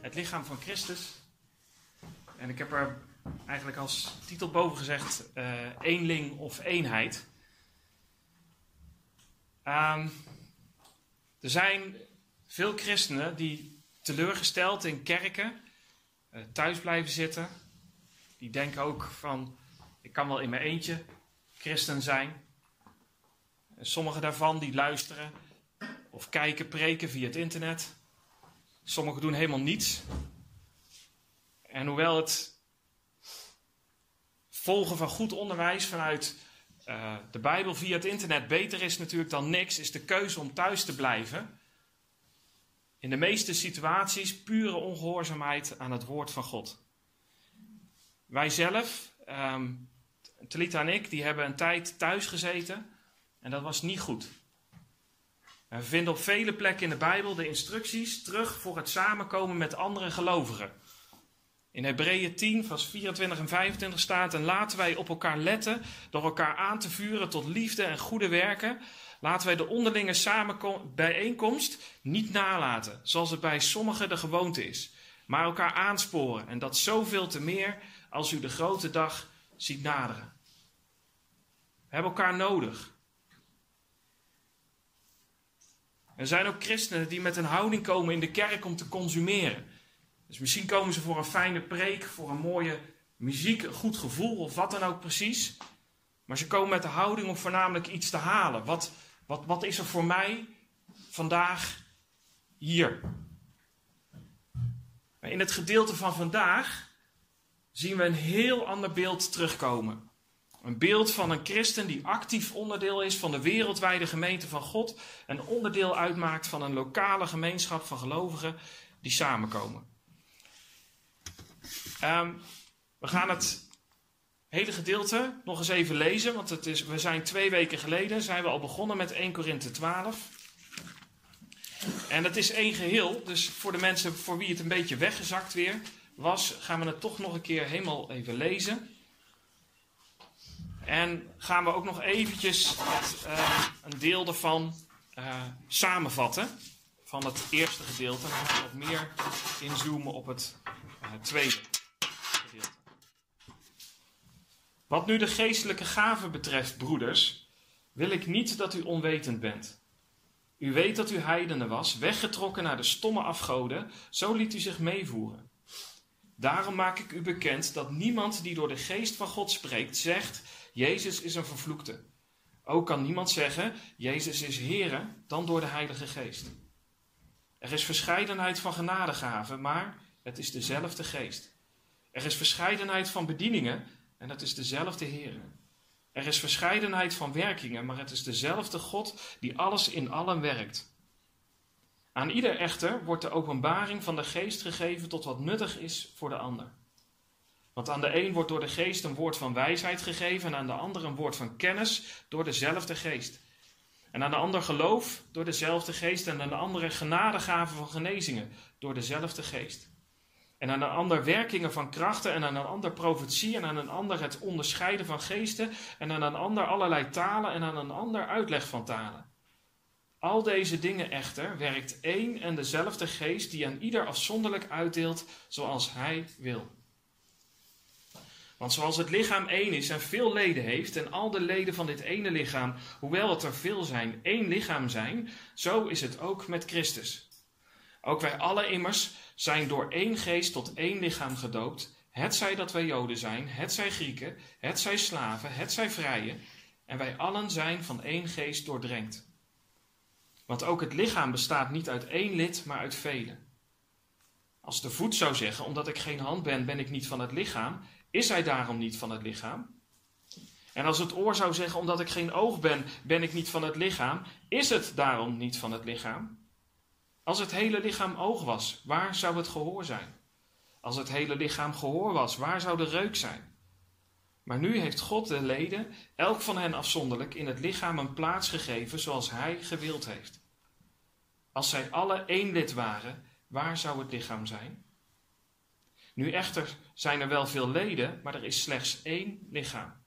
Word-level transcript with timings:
het 0.00 0.14
lichaam 0.14 0.44
van 0.44 0.60
Christus. 0.60 1.12
En 2.36 2.48
ik 2.48 2.58
heb 2.58 2.72
er 2.72 2.98
eigenlijk 3.46 3.76
als 3.76 4.14
titel 4.26 4.50
boven 4.50 4.78
gezegd: 4.78 5.24
uh, 5.34 5.80
eenling 5.80 6.38
of 6.38 6.64
eenheid. 6.64 7.26
Um, 9.64 10.12
er 11.40 11.50
zijn 11.50 11.96
veel 12.46 12.76
christenen 12.76 13.36
die 13.36 13.84
teleurgesteld 14.00 14.84
in 14.84 15.02
kerken 15.02 15.60
uh, 16.30 16.42
thuis 16.52 16.78
blijven 16.78 17.10
zitten. 17.10 17.48
Die 18.38 18.50
denken 18.50 18.82
ook 18.82 19.04
van: 19.04 19.58
ik 20.00 20.12
kan 20.12 20.28
wel 20.28 20.40
in 20.40 20.50
mijn 20.50 20.62
eentje 20.62 21.04
christen 21.52 22.02
zijn. 22.02 22.32
En 23.76 23.86
sommige 23.86 24.20
daarvan 24.20 24.58
die 24.58 24.74
luisteren 24.74 25.32
of 26.10 26.28
kijken, 26.28 26.68
preken 26.68 27.10
via 27.10 27.26
het 27.26 27.36
internet. 27.36 28.01
Sommigen 28.84 29.20
doen 29.20 29.32
helemaal 29.32 29.60
niets. 29.60 30.02
En 31.62 31.86
hoewel 31.86 32.16
het 32.16 32.60
volgen 34.50 34.96
van 34.96 35.08
goed 35.08 35.32
onderwijs 35.32 35.86
vanuit 35.86 36.36
uh, 36.86 37.16
de 37.30 37.38
Bijbel 37.38 37.74
via 37.74 37.94
het 37.94 38.04
internet 38.04 38.48
beter 38.48 38.82
is 38.82 38.98
natuurlijk 38.98 39.30
dan 39.30 39.50
niks, 39.50 39.78
is 39.78 39.90
de 39.90 40.04
keuze 40.04 40.40
om 40.40 40.54
thuis 40.54 40.84
te 40.84 40.94
blijven. 40.94 41.60
In 42.98 43.10
de 43.10 43.16
meeste 43.16 43.54
situaties 43.54 44.42
pure 44.42 44.74
ongehoorzaamheid 44.74 45.78
aan 45.78 45.90
het 45.90 46.04
woord 46.04 46.30
van 46.30 46.42
God. 46.42 46.82
Wij 48.26 48.50
zelf, 48.50 49.12
um, 49.28 49.90
Talita 50.48 50.80
en 50.80 50.88
ik, 50.88 51.10
die 51.10 51.22
hebben 51.22 51.44
een 51.44 51.56
tijd 51.56 51.98
thuis 51.98 52.26
gezeten 52.26 52.90
en 53.40 53.50
dat 53.50 53.62
was 53.62 53.82
niet 53.82 54.00
goed. 54.00 54.28
We 55.72 55.82
vinden 55.82 56.12
op 56.12 56.18
vele 56.18 56.52
plekken 56.52 56.82
in 56.82 56.90
de 56.90 56.96
Bijbel 56.96 57.34
de 57.34 57.48
instructies 57.48 58.22
terug 58.22 58.60
voor 58.60 58.76
het 58.76 58.88
samenkomen 58.88 59.56
met 59.56 59.74
andere 59.74 60.10
gelovigen. 60.10 60.72
In 61.70 61.84
Hebreeën 61.84 62.34
10, 62.34 62.64
vers 62.64 62.84
24 62.84 63.38
en 63.38 63.48
25 63.48 64.00
staat: 64.00 64.34
En 64.34 64.42
laten 64.42 64.78
wij 64.78 64.94
op 64.94 65.08
elkaar 65.08 65.38
letten, 65.38 65.82
door 66.10 66.24
elkaar 66.24 66.56
aan 66.56 66.78
te 66.78 66.90
vuren 66.90 67.28
tot 67.28 67.46
liefde 67.46 67.82
en 67.82 67.98
goede 67.98 68.28
werken. 68.28 68.80
Laten 69.20 69.46
wij 69.46 69.56
de 69.56 69.66
onderlinge 69.66 70.14
bijeenkomst 70.94 71.98
niet 72.02 72.32
nalaten, 72.32 73.00
zoals 73.02 73.30
het 73.30 73.40
bij 73.40 73.60
sommigen 73.60 74.08
de 74.08 74.16
gewoonte 74.16 74.68
is, 74.68 74.94
maar 75.26 75.44
elkaar 75.44 75.72
aansporen. 75.72 76.48
En 76.48 76.58
dat 76.58 76.76
zoveel 76.76 77.26
te 77.26 77.40
meer 77.40 77.78
als 78.10 78.32
u 78.32 78.40
de 78.40 78.48
grote 78.48 78.90
dag 78.90 79.28
ziet 79.56 79.82
naderen. 79.82 80.32
We 81.88 81.98
hebben 81.98 82.12
elkaar 82.12 82.36
nodig. 82.36 82.91
Er 86.16 86.26
zijn 86.26 86.46
ook 86.46 86.62
christenen 86.64 87.08
die 87.08 87.20
met 87.20 87.36
een 87.36 87.44
houding 87.44 87.82
komen 87.82 88.14
in 88.14 88.20
de 88.20 88.30
kerk 88.30 88.64
om 88.64 88.76
te 88.76 88.88
consumeren. 88.88 89.64
Dus 90.26 90.38
misschien 90.38 90.66
komen 90.66 90.92
ze 90.92 91.00
voor 91.00 91.18
een 91.18 91.24
fijne 91.24 91.60
preek, 91.60 92.04
voor 92.04 92.30
een 92.30 92.40
mooie 92.40 92.78
muziek, 93.16 93.62
een 93.62 93.72
goed 93.72 93.96
gevoel 93.96 94.36
of 94.36 94.54
wat 94.54 94.70
dan 94.70 94.82
ook 94.82 95.00
precies. 95.00 95.56
Maar 96.24 96.38
ze 96.38 96.46
komen 96.46 96.68
met 96.68 96.82
de 96.82 96.88
houding 96.88 97.28
om 97.28 97.36
voornamelijk 97.36 97.86
iets 97.86 98.10
te 98.10 98.16
halen. 98.16 98.64
Wat, 98.64 98.92
wat, 99.26 99.44
wat 99.46 99.62
is 99.62 99.78
er 99.78 99.84
voor 99.84 100.04
mij 100.04 100.48
vandaag 101.10 101.82
hier? 102.58 103.00
Maar 105.20 105.30
in 105.30 105.38
het 105.38 105.52
gedeelte 105.52 105.96
van 105.96 106.14
vandaag 106.14 106.90
zien 107.70 107.96
we 107.96 108.04
een 108.04 108.14
heel 108.14 108.66
ander 108.66 108.92
beeld 108.92 109.32
terugkomen. 109.32 110.10
Een 110.62 110.78
beeld 110.78 111.10
van 111.10 111.30
een 111.30 111.40
christen 111.44 111.86
die 111.86 112.06
actief 112.06 112.54
onderdeel 112.54 113.02
is 113.02 113.16
van 113.16 113.30
de 113.30 113.40
wereldwijde 113.40 114.06
gemeente 114.06 114.48
van 114.48 114.62
God 114.62 115.00
en 115.26 115.42
onderdeel 115.42 115.96
uitmaakt 115.96 116.46
van 116.46 116.62
een 116.62 116.72
lokale 116.72 117.26
gemeenschap 117.26 117.84
van 117.84 117.98
gelovigen 117.98 118.56
die 119.00 119.12
samenkomen. 119.12 119.86
Um, 122.04 122.40
we 122.98 123.08
gaan 123.08 123.28
het 123.28 123.68
hele 124.48 124.72
gedeelte 124.72 125.40
nog 125.44 125.58
eens 125.58 125.68
even 125.68 125.96
lezen, 125.96 126.34
want 126.34 126.50
het 126.50 126.66
is, 126.66 126.84
we 126.84 126.98
zijn 126.98 127.22
twee 127.22 127.50
weken 127.50 127.78
geleden 127.78 128.22
zijn 128.22 128.42
we 128.42 128.48
al 128.48 128.60
begonnen 128.60 128.96
met 128.96 129.12
1 129.12 129.32
Korinthe 129.32 129.70
12. 129.70 130.28
En 132.08 132.24
het 132.24 132.36
is 132.36 132.50
één 132.50 132.74
geheel, 132.74 133.22
dus 133.24 133.48
voor 133.48 133.72
de 133.72 133.78
mensen 133.78 134.14
voor 134.14 134.38
wie 134.38 134.48
het 134.48 134.60
een 134.60 134.68
beetje 134.68 134.96
weggezakt 134.96 135.54
weer 135.54 135.80
was, 136.14 136.56
gaan 136.60 136.80
we 136.80 136.86
het 136.86 137.00
toch 137.00 137.18
nog 137.18 137.34
een 137.34 137.40
keer 137.40 137.64
helemaal 137.64 138.10
even 138.10 138.34
lezen. 138.34 138.91
En 140.84 141.32
gaan 141.36 141.64
we 141.64 141.72
ook 141.72 141.84
nog 141.84 142.00
eventjes 142.00 142.76
uh, 143.26 143.66
een 143.82 143.98
deel 143.98 144.26
ervan 144.26 144.74
uh, 145.18 145.42
samenvatten. 145.66 146.48
Van 147.04 147.24
het 147.24 147.46
eerste 147.50 147.82
gedeelte. 147.82 148.20
Dan 148.20 148.30
gaan 148.30 148.56
we 148.56 148.62
wat 148.62 148.88
meer 148.88 149.08
inzoomen 149.60 150.12
op 150.12 150.26
het 150.26 150.56
uh, 151.02 151.12
tweede 151.20 151.56
gedeelte. 152.08 152.68
Wat 154.86 155.06
nu 155.06 155.16
de 155.16 155.26
geestelijke 155.26 155.84
gaven 155.84 156.30
betreft, 156.30 156.76
broeders, 156.76 157.50
wil 157.92 158.10
ik 158.10 158.26
niet 158.26 158.56
dat 158.58 158.74
u 158.74 158.80
onwetend 158.80 159.40
bent. 159.40 159.80
U 160.58 160.72
weet 160.72 160.96
dat 160.96 161.10
u 161.10 161.18
heidenen 161.18 161.68
was, 161.68 161.98
weggetrokken 161.98 162.62
naar 162.62 162.76
de 162.76 162.82
stomme 162.82 163.20
afgoden, 163.20 163.90
zo 164.10 164.34
liet 164.34 164.54
u 164.54 164.58
zich 164.58 164.78
meevoeren. 164.78 165.50
Daarom 166.36 166.74
maak 166.74 166.98
ik 166.98 167.12
u 167.12 167.22
bekend 167.22 167.74
dat 167.74 167.90
niemand 167.90 168.42
die 168.42 168.54
door 168.54 168.68
de 168.68 168.76
geest 168.76 169.16
van 169.16 169.26
God 169.26 169.50
spreekt, 169.50 169.96
zegt: 169.96 170.42
Jezus 170.72 171.20
is 171.20 171.34
een 171.34 171.44
vervloekte. 171.44 172.04
Ook 172.64 172.86
kan 172.86 173.02
niemand 173.02 173.30
zeggen, 173.30 173.74
Jezus 173.96 174.42
is 174.42 174.58
Here, 174.58 175.06
dan 175.26 175.46
door 175.46 175.60
de 175.60 175.66
Heilige 175.66 176.06
Geest. 176.06 176.50
Er 177.58 177.72
is 177.72 177.84
verscheidenheid 177.84 178.58
van 178.58 178.72
genadegaven, 178.72 179.60
maar 179.60 179.98
het 180.22 180.38
is 180.38 180.50
dezelfde 180.50 181.04
Geest. 181.04 181.56
Er 182.10 182.24
is 182.24 182.36
verscheidenheid 182.36 183.08
van 183.08 183.26
bedieningen, 183.26 183.86
en 184.18 184.30
het 184.30 184.42
is 184.42 184.54
dezelfde 184.54 185.04
Here. 185.04 185.40
Er 186.12 186.26
is 186.26 186.38
verscheidenheid 186.40 187.14
van 187.14 187.32
werkingen, 187.32 187.84
maar 187.84 187.98
het 187.98 188.10
is 188.10 188.22
dezelfde 188.22 188.78
God 188.78 189.36
die 189.40 189.58
alles 189.58 189.88
in 189.88 190.10
allen 190.10 190.40
werkt. 190.40 190.96
Aan 192.12 192.30
ieder 192.30 192.56
echter 192.56 193.04
wordt 193.04 193.22
de 193.22 193.30
openbaring 193.30 194.04
van 194.04 194.16
de 194.16 194.24
Geest 194.24 194.62
gegeven 194.62 195.08
tot 195.08 195.24
wat 195.24 195.40
nuttig 195.40 195.78
is 195.78 196.12
voor 196.16 196.28
de 196.28 196.36
ander. 196.36 196.72
Want 197.72 197.88
aan 197.88 198.00
de 198.00 198.14
een 198.14 198.32
wordt 198.32 198.48
door 198.48 198.60
de 198.60 198.68
geest 198.68 199.04
een 199.04 199.14
woord 199.14 199.36
van 199.36 199.54
wijsheid 199.54 200.02
gegeven 200.02 200.48
en 200.48 200.56
aan 200.56 200.66
de 200.66 200.72
ander 200.72 201.04
een 201.04 201.14
woord 201.14 201.36
van 201.36 201.56
kennis 201.56 202.24
door 202.28 202.44
dezelfde 202.44 202.94
geest. 202.94 203.40
En 204.10 204.22
aan 204.22 204.30
de 204.30 204.36
ander 204.36 204.62
geloof 204.62 205.22
door 205.32 205.44
dezelfde 205.44 205.92
geest 205.92 206.26
en 206.26 206.42
aan 206.42 206.48
de 206.48 206.54
andere 206.54 206.90
genadegaven 206.90 207.76
van 207.76 207.88
genezingen 207.88 208.52
door 208.78 208.94
dezelfde 208.94 209.42
geest. 209.42 209.90
En 210.58 210.70
aan 210.70 210.78
de 210.78 210.86
ander 210.86 211.24
werkingen 211.24 211.72
van 211.72 211.90
krachten 211.90 212.32
en 212.32 212.44
aan 212.44 212.56
een 212.56 212.64
ander 212.64 212.92
profetie 212.92 213.56
en 213.56 213.64
aan 213.64 213.76
een 213.76 213.88
ander 213.88 214.20
het 214.20 214.38
onderscheiden 214.38 215.06
van 215.06 215.20
geesten 215.20 215.70
en 215.98 216.12
aan 216.12 216.22
een 216.22 216.34
ander 216.34 216.66
allerlei 216.66 217.08
talen 217.08 217.52
en 217.52 217.62
aan 217.62 217.76
een 217.76 217.90
ander 217.90 218.26
uitleg 218.26 218.68
van 218.68 218.84
talen. 218.84 219.30
Al 220.18 220.42
deze 220.42 220.78
dingen 220.78 221.10
echter 221.10 221.58
werkt 221.58 222.00
één 222.00 222.40
en 222.40 222.54
dezelfde 222.54 223.06
geest 223.06 223.50
die 223.50 223.66
aan 223.66 223.78
ieder 223.80 224.06
afzonderlijk 224.06 224.70
uitdeelt 224.70 225.24
zoals 225.48 225.92
hij 225.92 226.24
wil. 226.38 226.81
Want 228.62 228.74
zoals 228.74 228.96
het 228.96 229.10
lichaam 229.10 229.46
één 229.46 229.72
is 229.72 229.88
en 229.88 230.00
veel 230.00 230.32
leden 230.32 230.62
heeft, 230.62 230.96
en 230.96 231.12
al 231.12 231.30
de 231.30 231.40
leden 231.40 231.74
van 231.74 231.86
dit 231.86 232.00
ene 232.00 232.30
lichaam, 232.30 232.74
hoewel 233.00 233.30
het 233.30 233.42
er 233.42 233.54
veel 233.54 233.82
zijn, 233.84 234.20
één 234.22 234.48
lichaam 234.48 234.88
zijn, 234.88 235.28
zo 235.54 235.86
is 235.86 236.00
het 236.00 236.20
ook 236.20 236.46
met 236.46 236.64
Christus. 236.64 237.28
Ook 238.00 238.20
wij 238.20 238.38
alle 238.38 238.66
immers 238.66 239.10
zijn 239.34 239.68
door 239.68 239.90
één 239.90 240.16
geest 240.16 240.52
tot 240.52 240.74
één 240.74 240.98
lichaam 240.98 241.36
gedoopt, 241.36 241.96
het 242.10 242.34
zij 242.34 242.54
dat 242.54 242.72
wij 242.72 242.84
Joden 242.84 243.16
zijn, 243.16 243.48
het 243.48 243.72
zij 243.72 243.90
Grieken, 243.90 244.36
het 244.58 244.80
zij 244.80 244.96
slaven, 244.96 245.52
het 245.52 245.72
zij 245.72 245.90
vrije, 245.90 246.36
en 246.86 246.98
wij 246.98 247.16
allen 247.16 247.50
zijn 247.50 247.84
van 247.84 248.02
één 248.02 248.28
geest 248.28 248.66
doordrenkt. 248.66 249.28
Want 250.46 250.62
ook 250.62 250.80
het 250.80 250.94
lichaam 250.94 251.30
bestaat 251.30 251.70
niet 251.70 251.88
uit 251.88 252.06
één 252.06 252.34
lid, 252.34 252.64
maar 252.64 252.78
uit 252.78 252.94
velen. 252.94 253.46
Als 254.60 254.82
de 254.82 254.90
voet 254.90 255.14
zou 255.14 255.34
zeggen, 255.34 255.64
omdat 255.64 255.88
ik 255.88 255.98
geen 255.98 256.20
hand 256.20 256.42
ben, 256.42 256.66
ben 256.66 256.78
ik 256.78 256.90
niet 256.90 257.06
van 257.06 257.20
het 257.20 257.32
lichaam, 257.32 257.80
is 258.12 258.28
hij 258.28 258.42
daarom 258.42 258.78
niet 258.78 258.96
van 258.96 259.10
het 259.10 259.22
lichaam? 259.22 259.80
En 260.72 260.84
als 260.84 260.98
het 260.98 261.16
oor 261.16 261.34
zou 261.34 261.54
zeggen, 261.54 261.80
omdat 261.80 262.00
ik 262.00 262.08
geen 262.08 262.32
oog 262.32 262.60
ben, 262.60 262.84
ben 263.02 263.22
ik 263.22 263.32
niet 263.32 263.48
van 263.48 263.62
het 263.62 263.76
lichaam, 263.76 264.22
is 264.48 264.70
het 264.70 264.92
daarom 264.94 265.36
niet 265.36 265.56
van 265.56 265.72
het 265.72 265.84
lichaam? 265.84 266.38
Als 267.22 267.38
het 267.38 267.50
hele 267.50 267.80
lichaam 267.80 268.14
oog 268.16 268.44
was, 268.44 268.82
waar 268.84 269.14
zou 269.14 269.36
het 269.36 269.48
gehoor 269.48 269.84
zijn? 269.84 270.14
Als 270.80 270.96
het 270.96 271.08
hele 271.08 271.36
lichaam 271.36 271.74
gehoor 271.74 272.12
was, 272.12 272.36
waar 272.36 272.60
zou 272.60 272.76
de 272.76 272.84
reuk 272.84 273.16
zijn? 273.16 273.56
Maar 274.42 274.58
nu 274.58 274.78
heeft 274.78 275.00
God 275.00 275.28
de 275.28 275.42
leden, 275.42 275.86
elk 276.16 276.40
van 276.40 276.58
hen 276.58 276.74
afzonderlijk, 276.74 277.34
in 277.34 277.46
het 277.46 277.60
lichaam 277.60 277.98
een 277.98 278.12
plaats 278.12 278.48
gegeven 278.48 278.98
zoals 278.98 279.30
Hij 279.30 279.58
gewild 279.62 280.06
heeft. 280.06 280.40
Als 281.52 281.70
zij 281.70 281.90
alle 281.90 282.16
één 282.16 282.52
lid 282.52 282.72
waren, 282.72 283.24
waar 283.46 283.78
zou 283.78 283.98
het 283.98 284.12
lichaam 284.12 284.46
zijn? 284.46 284.84
Nu 286.14 286.30
echter 286.30 286.76
zijn 286.94 287.20
er 287.20 287.28
wel 287.28 287.46
veel 287.46 287.70
leden, 287.70 288.20
maar 288.22 288.34
er 288.34 288.44
is 288.44 288.62
slechts 288.62 289.02
één 289.02 289.46
lichaam. 289.50 290.00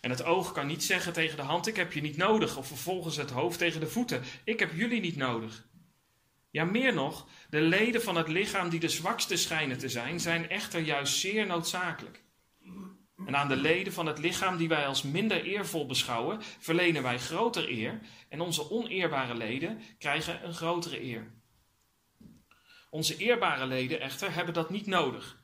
En 0.00 0.10
het 0.10 0.24
oog 0.24 0.52
kan 0.52 0.66
niet 0.66 0.84
zeggen 0.84 1.12
tegen 1.12 1.36
de 1.36 1.42
hand: 1.42 1.66
Ik 1.66 1.76
heb 1.76 1.92
je 1.92 2.00
niet 2.00 2.16
nodig. 2.16 2.56
Of 2.56 2.66
vervolgens 2.66 3.16
het 3.16 3.30
hoofd 3.30 3.58
tegen 3.58 3.80
de 3.80 3.86
voeten: 3.86 4.22
Ik 4.44 4.58
heb 4.58 4.72
jullie 4.72 5.00
niet 5.00 5.16
nodig. 5.16 5.66
Ja, 6.50 6.64
meer 6.64 6.94
nog, 6.94 7.28
de 7.50 7.60
leden 7.60 8.02
van 8.02 8.16
het 8.16 8.28
lichaam 8.28 8.68
die 8.68 8.80
de 8.80 8.88
zwakste 8.88 9.36
schijnen 9.36 9.78
te 9.78 9.88
zijn, 9.88 10.20
zijn 10.20 10.48
echter 10.48 10.80
juist 10.80 11.16
zeer 11.16 11.46
noodzakelijk. 11.46 12.22
En 13.26 13.36
aan 13.36 13.48
de 13.48 13.56
leden 13.56 13.92
van 13.92 14.06
het 14.06 14.18
lichaam 14.18 14.56
die 14.56 14.68
wij 14.68 14.86
als 14.86 15.02
minder 15.02 15.44
eervol 15.44 15.86
beschouwen, 15.86 16.38
verlenen 16.58 17.02
wij 17.02 17.18
groter 17.18 17.70
eer, 17.70 18.00
en 18.28 18.40
onze 18.40 18.70
oneerbare 18.70 19.34
leden 19.34 19.80
krijgen 19.98 20.44
een 20.46 20.54
grotere 20.54 21.02
eer. 21.02 21.33
Onze 22.94 23.16
eerbare 23.16 23.66
leden 23.66 24.00
echter 24.00 24.34
hebben 24.34 24.54
dat 24.54 24.70
niet 24.70 24.86
nodig. 24.86 25.42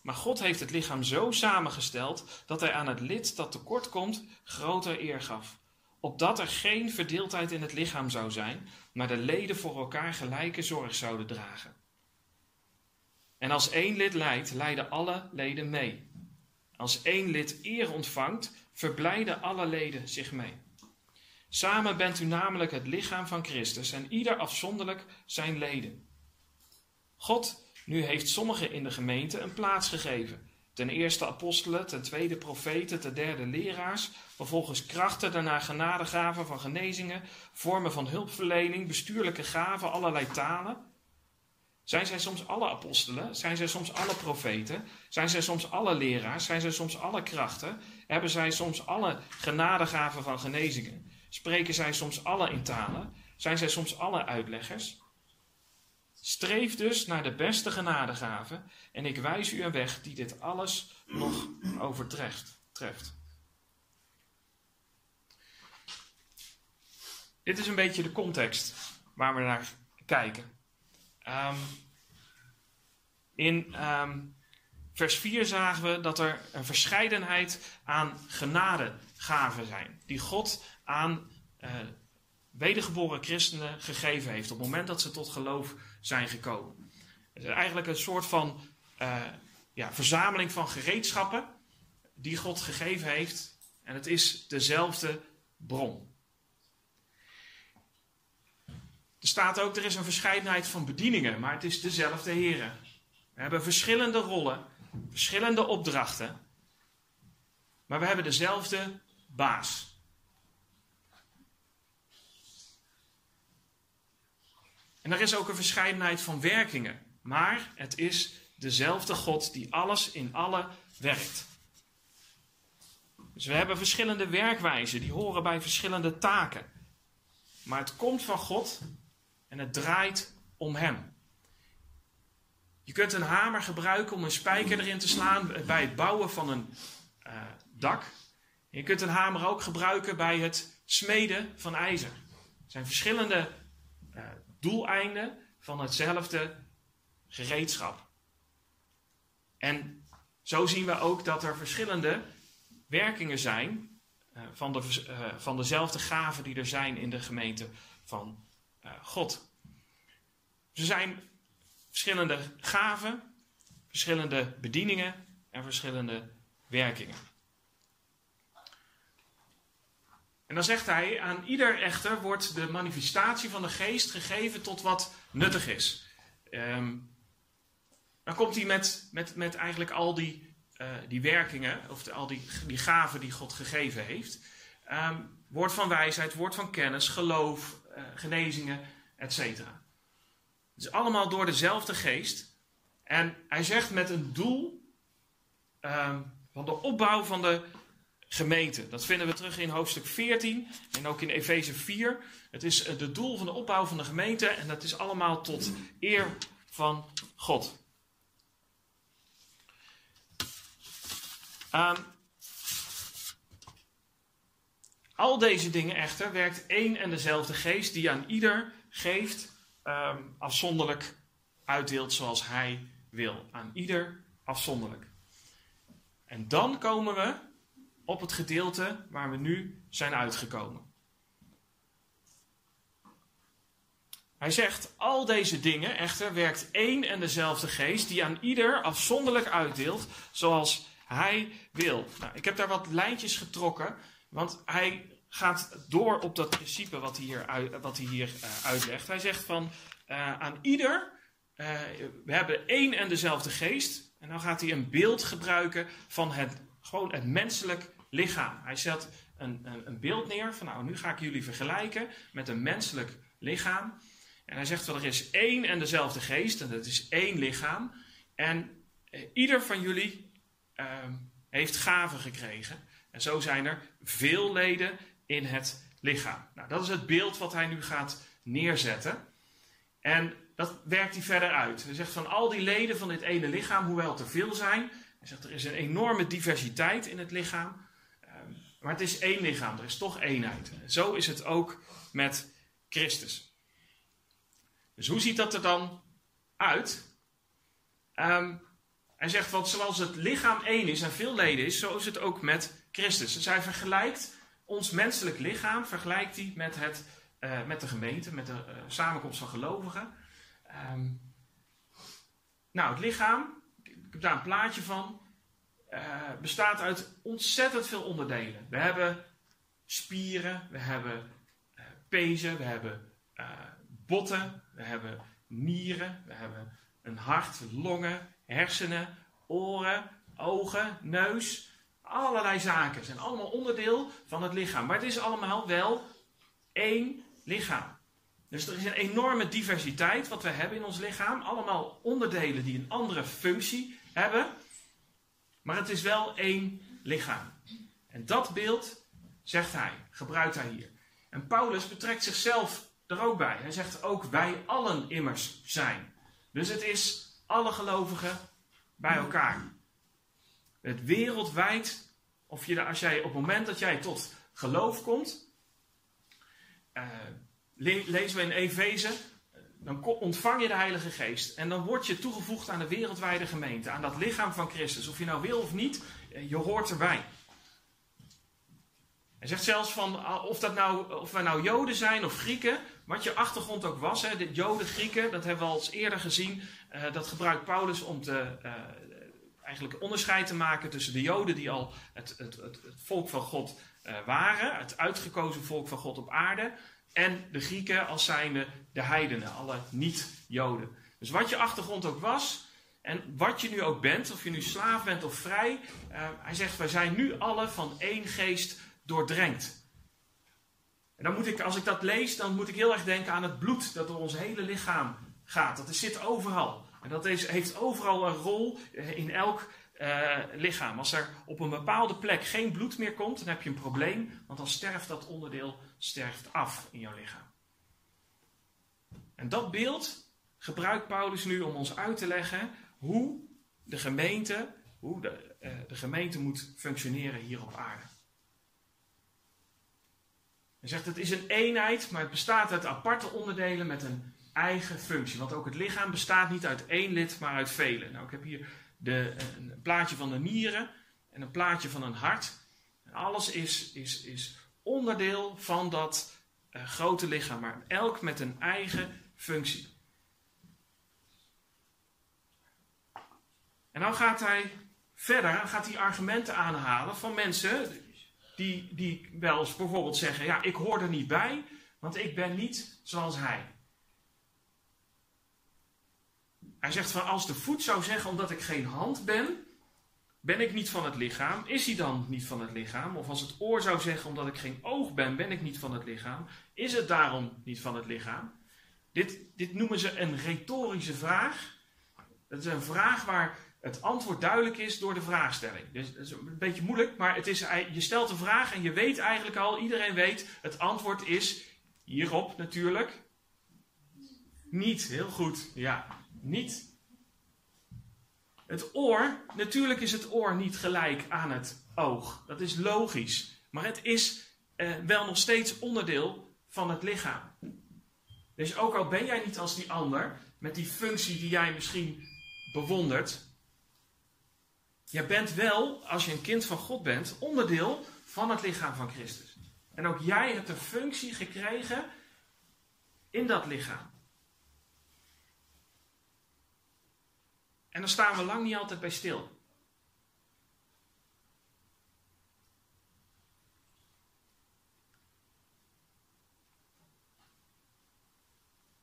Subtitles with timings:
[0.00, 4.24] Maar God heeft het lichaam zo samengesteld dat hij aan het lid dat tekort komt
[4.44, 5.58] groter eer gaf.
[6.00, 10.62] Opdat er geen verdeeldheid in het lichaam zou zijn, maar de leden voor elkaar gelijke
[10.62, 11.76] zorg zouden dragen.
[13.38, 16.10] En als één lid lijdt, lijden alle leden mee.
[16.76, 20.54] Als één lid eer ontvangt, verblijden alle leden zich mee.
[21.48, 26.08] Samen bent u namelijk het lichaam van Christus en ieder afzonderlijk zijn leden.
[27.22, 30.50] God nu heeft sommigen in de gemeente een plaats gegeven.
[30.74, 37.22] Ten eerste apostelen, ten tweede profeten, ten derde leraars, vervolgens krachten, daarna genadegaven van genezingen,
[37.52, 40.76] vormen van hulpverlening, bestuurlijke gaven, allerlei talen.
[41.84, 43.36] Zijn zij soms alle apostelen?
[43.36, 44.84] Zijn zij soms alle profeten?
[45.08, 46.44] Zijn zij soms alle leraars?
[46.44, 47.80] Zijn zij soms alle krachten?
[48.06, 51.10] Hebben zij soms alle genadegaven van genezingen?
[51.28, 53.14] Spreken zij soms alle in talen?
[53.36, 55.00] Zijn zij soms alle uitleggers?
[56.20, 58.62] Streef dus naar de beste genadegave
[58.92, 62.60] en ik wijs u een weg die dit alles nog overtreft.
[62.72, 63.18] Treft.
[67.42, 68.74] Dit is een beetje de context
[69.14, 69.68] waar we naar
[70.06, 70.58] kijken.
[71.28, 71.56] Um,
[73.34, 74.36] in um,
[74.92, 80.00] vers 4 zagen we dat er een verscheidenheid aan genadegaven zijn.
[80.06, 81.30] Die God aan
[81.60, 81.70] uh,
[82.50, 84.50] wedergeboren christenen gegeven heeft.
[84.50, 86.90] Op het moment dat ze tot geloof zijn gekomen.
[87.32, 88.60] Het is eigenlijk een soort van
[89.02, 89.26] uh,
[89.72, 91.48] ja, verzameling van gereedschappen
[92.14, 93.58] die God gegeven heeft.
[93.84, 95.20] En het is dezelfde
[95.56, 96.08] bron.
[99.18, 102.78] Er staat ook, er is een verscheidenheid van bedieningen, maar het is dezelfde heren.
[103.34, 104.64] We hebben verschillende rollen,
[105.10, 106.40] verschillende opdrachten,
[107.86, 109.89] maar we hebben dezelfde baas.
[115.02, 117.02] En er is ook een verscheidenheid van werkingen.
[117.22, 121.48] Maar het is dezelfde God die alles in alle werkt.
[123.34, 126.64] Dus we hebben verschillende werkwijzen, die horen bij verschillende taken.
[127.62, 128.80] Maar het komt van God
[129.48, 131.14] en het draait om Hem.
[132.82, 136.50] Je kunt een hamer gebruiken om een spijker erin te slaan bij het bouwen van
[136.50, 136.74] een
[137.26, 137.42] uh,
[137.72, 138.04] dak.
[138.70, 142.10] Je kunt een hamer ook gebruiken bij het smeden van ijzer.
[142.10, 143.48] Er zijn verschillende
[144.14, 144.22] uh,
[144.60, 146.56] doeleinden van hetzelfde
[147.28, 148.08] gereedschap.
[149.58, 150.06] En
[150.42, 152.22] zo zien we ook dat er verschillende
[152.86, 154.00] werkingen zijn
[154.36, 157.68] uh, van, de, uh, van dezelfde gaven die er zijn in de gemeente
[158.04, 158.44] van
[158.84, 159.48] uh, God.
[160.72, 161.22] Er zijn
[161.88, 163.22] verschillende gaven,
[163.88, 166.30] verschillende bedieningen en verschillende
[166.66, 167.29] werkingen.
[170.50, 174.82] En dan zegt hij, aan ieder echter wordt de manifestatie van de geest gegeven tot
[174.82, 176.06] wat nuttig is.
[176.50, 177.16] Um,
[178.24, 182.48] dan komt hij met, met, met eigenlijk al die, uh, die werkingen, of al die,
[182.66, 184.38] die gaven die God gegeven heeft.
[184.92, 188.80] Um, woord van wijsheid, woord van kennis, geloof, uh, genezingen,
[189.16, 189.38] etc.
[189.38, 189.56] Het
[190.76, 192.56] is allemaal door dezelfde geest.
[193.04, 194.92] En hij zegt met een doel
[195.80, 197.64] um, van de opbouw van de
[198.32, 198.88] gemeente.
[198.88, 202.18] Dat vinden we terug in hoofdstuk 14 en ook in Efeze 4.
[202.50, 205.72] Het is het doel van de opbouw van de gemeente en dat is allemaal tot
[206.00, 206.36] eer
[206.70, 207.78] van God.
[211.74, 211.96] Um,
[215.14, 219.52] al deze dingen echter werkt één en dezelfde geest die aan ieder geeft,
[219.84, 221.14] um, afzonderlijk
[221.64, 223.48] uitdeelt zoals hij wil.
[223.50, 225.06] Aan ieder afzonderlijk.
[226.24, 227.48] En dan komen we
[228.10, 230.88] op het gedeelte waar we nu zijn uitgekomen.
[234.38, 239.46] Hij zegt, al deze dingen echter werkt één en dezelfde geest die aan ieder afzonderlijk
[239.46, 242.06] uitdeelt zoals hij wil.
[242.20, 243.96] Nou, ik heb daar wat lijntjes getrokken,
[244.28, 249.06] want hij gaat door op dat principe wat hij hier, wat hij hier uh, uitlegt.
[249.06, 249.70] Hij zegt van
[250.08, 251.12] uh, aan ieder,
[251.56, 251.80] uh,
[252.24, 254.14] we hebben één en dezelfde geest.
[254.18, 258.60] En dan gaat hij een beeld gebruiken van het, gewoon het menselijk lichaam.
[258.64, 262.48] Hij zet een, een, een beeld neer van nou, nu ga ik jullie vergelijken met
[262.48, 263.98] een menselijk lichaam.
[264.46, 267.92] En hij zegt wel, er is één en dezelfde geest en dat is één lichaam.
[268.34, 268.84] En
[269.32, 270.32] ieder van jullie
[270.76, 270.86] uh,
[271.50, 272.76] heeft gaven gekregen.
[273.10, 276.48] En zo zijn er veel leden in het lichaam.
[276.54, 279.28] Nou, dat is het beeld wat hij nu gaat neerzetten.
[280.00, 281.84] En dat werkt hij verder uit.
[281.84, 284.80] Hij zegt van al die leden van dit ene lichaam, hoewel het er veel zijn.
[285.18, 287.88] Hij zegt er is een enorme diversiteit in het lichaam.
[288.80, 290.72] Ehm, maar het is één lichaam, er is toch eenheid.
[290.86, 291.82] Zo is het ook
[292.12, 292.52] met
[292.88, 293.54] Christus.
[294.94, 296.02] Dus hoe ziet dat er dan
[296.56, 297.08] uit?
[298.14, 298.56] Ehm,
[299.16, 302.18] hij zegt, want zoals het lichaam één is en veel leden is, zo is het
[302.18, 303.34] ook met Christus.
[303.34, 307.04] Dus hij vergelijkt ons menselijk lichaam, vergelijkt hij met, het,
[307.40, 310.14] uh, met de gemeente, met de uh, samenkomst van gelovigen.
[310.92, 311.32] Um,
[312.70, 315.20] nou, het lichaam, ik heb daar een plaatje van,
[315.90, 316.00] uh,
[316.40, 318.66] bestaat uit ontzettend veel onderdelen.
[318.70, 319.24] We hebben
[319.86, 321.30] spieren, we hebben
[322.08, 323.12] pezen, we hebben
[324.06, 329.16] botten, we hebben nieren, we hebben een hart, longen, hersenen,
[329.46, 331.70] oren, ogen, neus.
[332.00, 334.86] Allerlei zaken zijn allemaal onderdeel van het lichaam.
[334.86, 336.02] Maar het is allemaal wel
[336.72, 337.98] één lichaam.
[338.48, 341.42] Dus er is een enorme diversiteit wat we hebben in ons lichaam.
[341.42, 344.46] Allemaal onderdelen die een andere functie hebben.
[345.70, 347.52] Maar het is wel één lichaam.
[348.08, 349.06] En dat beeld,
[349.42, 350.90] zegt hij, gebruikt hij hier.
[351.28, 353.56] En Paulus betrekt zichzelf er ook bij.
[353.56, 356.12] Hij zegt ook wij allen immers zijn.
[356.52, 358.38] Dus het is alle gelovigen
[358.96, 359.72] bij elkaar.
[360.80, 362.14] Het wereldwijd,
[362.46, 365.54] of je, als jij op het moment dat jij tot geloof komt,
[366.94, 367.08] uh,
[367.74, 369.12] lezen we in Efeze,
[369.80, 371.58] dan ontvang je de Heilige Geest.
[371.58, 375.08] En dan word je toegevoegd aan de wereldwijde gemeente, aan dat lichaam van Christus.
[375.08, 377.24] Of je nou wil of niet, eh, je hoort erbij.
[379.38, 382.78] Hij zegt zelfs van ah, of, dat nou, of wij nou Joden zijn of Grieken,
[383.04, 386.20] wat je achtergrond ook was, hè, de Joden, Grieken, dat hebben we al eens eerder
[386.20, 386.62] gezien.
[386.92, 388.72] Uh, dat gebruikt Paulus om te, uh,
[389.62, 393.80] eigenlijk onderscheid te maken tussen de Joden die al het, het, het, volk van God
[394.26, 396.72] waren, het uitgekozen volk van God op aarde,
[397.12, 400.88] en de Grieken als zijnde de heidenen, alle niet-Joden.
[401.18, 402.68] Dus wat je achtergrond ook was,
[403.00, 405.80] en wat je nu ook bent, of je nu slaaf bent of vrij,
[406.38, 409.80] hij zegt, wij zijn nu alle van één geest doordrenkt.
[411.16, 413.42] En dan moet ik, als ik dat lees, dan moet ik heel erg denken aan
[413.42, 415.76] het bloed dat door ons hele lichaam gaat.
[415.76, 416.88] Dat zit overal.
[417.02, 419.68] En dat is, heeft overal een rol eh, in elk
[420.00, 420.98] uh, lichaam.
[420.98, 424.42] Als er op een bepaalde plek geen bloed meer komt, dan heb je een probleem,
[424.46, 427.48] want dan sterft dat onderdeel sterft af in jouw lichaam.
[429.34, 433.40] En dat beeld gebruikt Paulus nu om ons uit te leggen hoe
[433.84, 438.04] de gemeente, hoe de, uh, de gemeente moet functioneren hier op aarde.
[440.80, 444.98] Hij zegt het is een eenheid, maar het bestaat uit aparte onderdelen met een eigen
[444.98, 445.38] functie.
[445.38, 448.10] Want ook het lichaam bestaat niet uit één lid, maar uit vele.
[448.10, 450.90] Nou, ik heb hier de, een plaatje van de nieren
[451.30, 452.52] en een plaatje van een hart.
[453.04, 456.38] En alles is, is, is onderdeel van dat
[456.70, 459.98] uh, grote lichaam, maar elk met een eigen functie.
[463.90, 464.70] En dan gaat hij
[465.14, 468.04] verder, gaat hij argumenten aanhalen van mensen
[468.56, 471.64] die, die wel eens bijvoorbeeld zeggen: Ja, ik hoor er niet bij,
[471.98, 473.74] want ik ben niet zoals hij.
[476.80, 479.66] Hij zegt van als de voet zou zeggen omdat ik geen hand ben,
[480.40, 483.16] ben ik niet van het lichaam, is hij dan niet van het lichaam?
[483.16, 485.92] Of als het oor zou zeggen omdat ik geen oog ben, ben ik niet van
[485.92, 488.52] het lichaam, is het daarom niet van het lichaam?
[489.12, 491.78] Dit, dit noemen ze een retorische vraag.
[492.48, 495.84] Dat is een vraag waar het antwoord duidelijk is door de vraagstelling.
[495.92, 498.92] Dus het is een beetje moeilijk, maar het is, je stelt een vraag en je
[498.92, 501.64] weet eigenlijk al, iedereen weet, het antwoord is
[502.04, 503.22] hierop natuurlijk.
[504.70, 506.06] Niet, heel goed, ja,
[506.40, 506.89] niet.
[508.70, 512.42] Het oor, natuurlijk is het oor niet gelijk aan het oog.
[512.46, 513.62] Dat is logisch.
[513.70, 517.40] Maar het is eh, wel nog steeds onderdeel van het lichaam.
[518.54, 522.28] Dus ook al ben jij niet als die ander, met die functie die jij misschien
[522.72, 523.40] bewondert,
[525.04, 529.10] je bent wel, als je een kind van God bent, onderdeel van het lichaam van
[529.10, 529.56] Christus.
[529.94, 532.04] En ook jij hebt een functie gekregen
[533.30, 534.09] in dat lichaam.
[537.90, 539.58] En daar staan we lang niet altijd bij stil.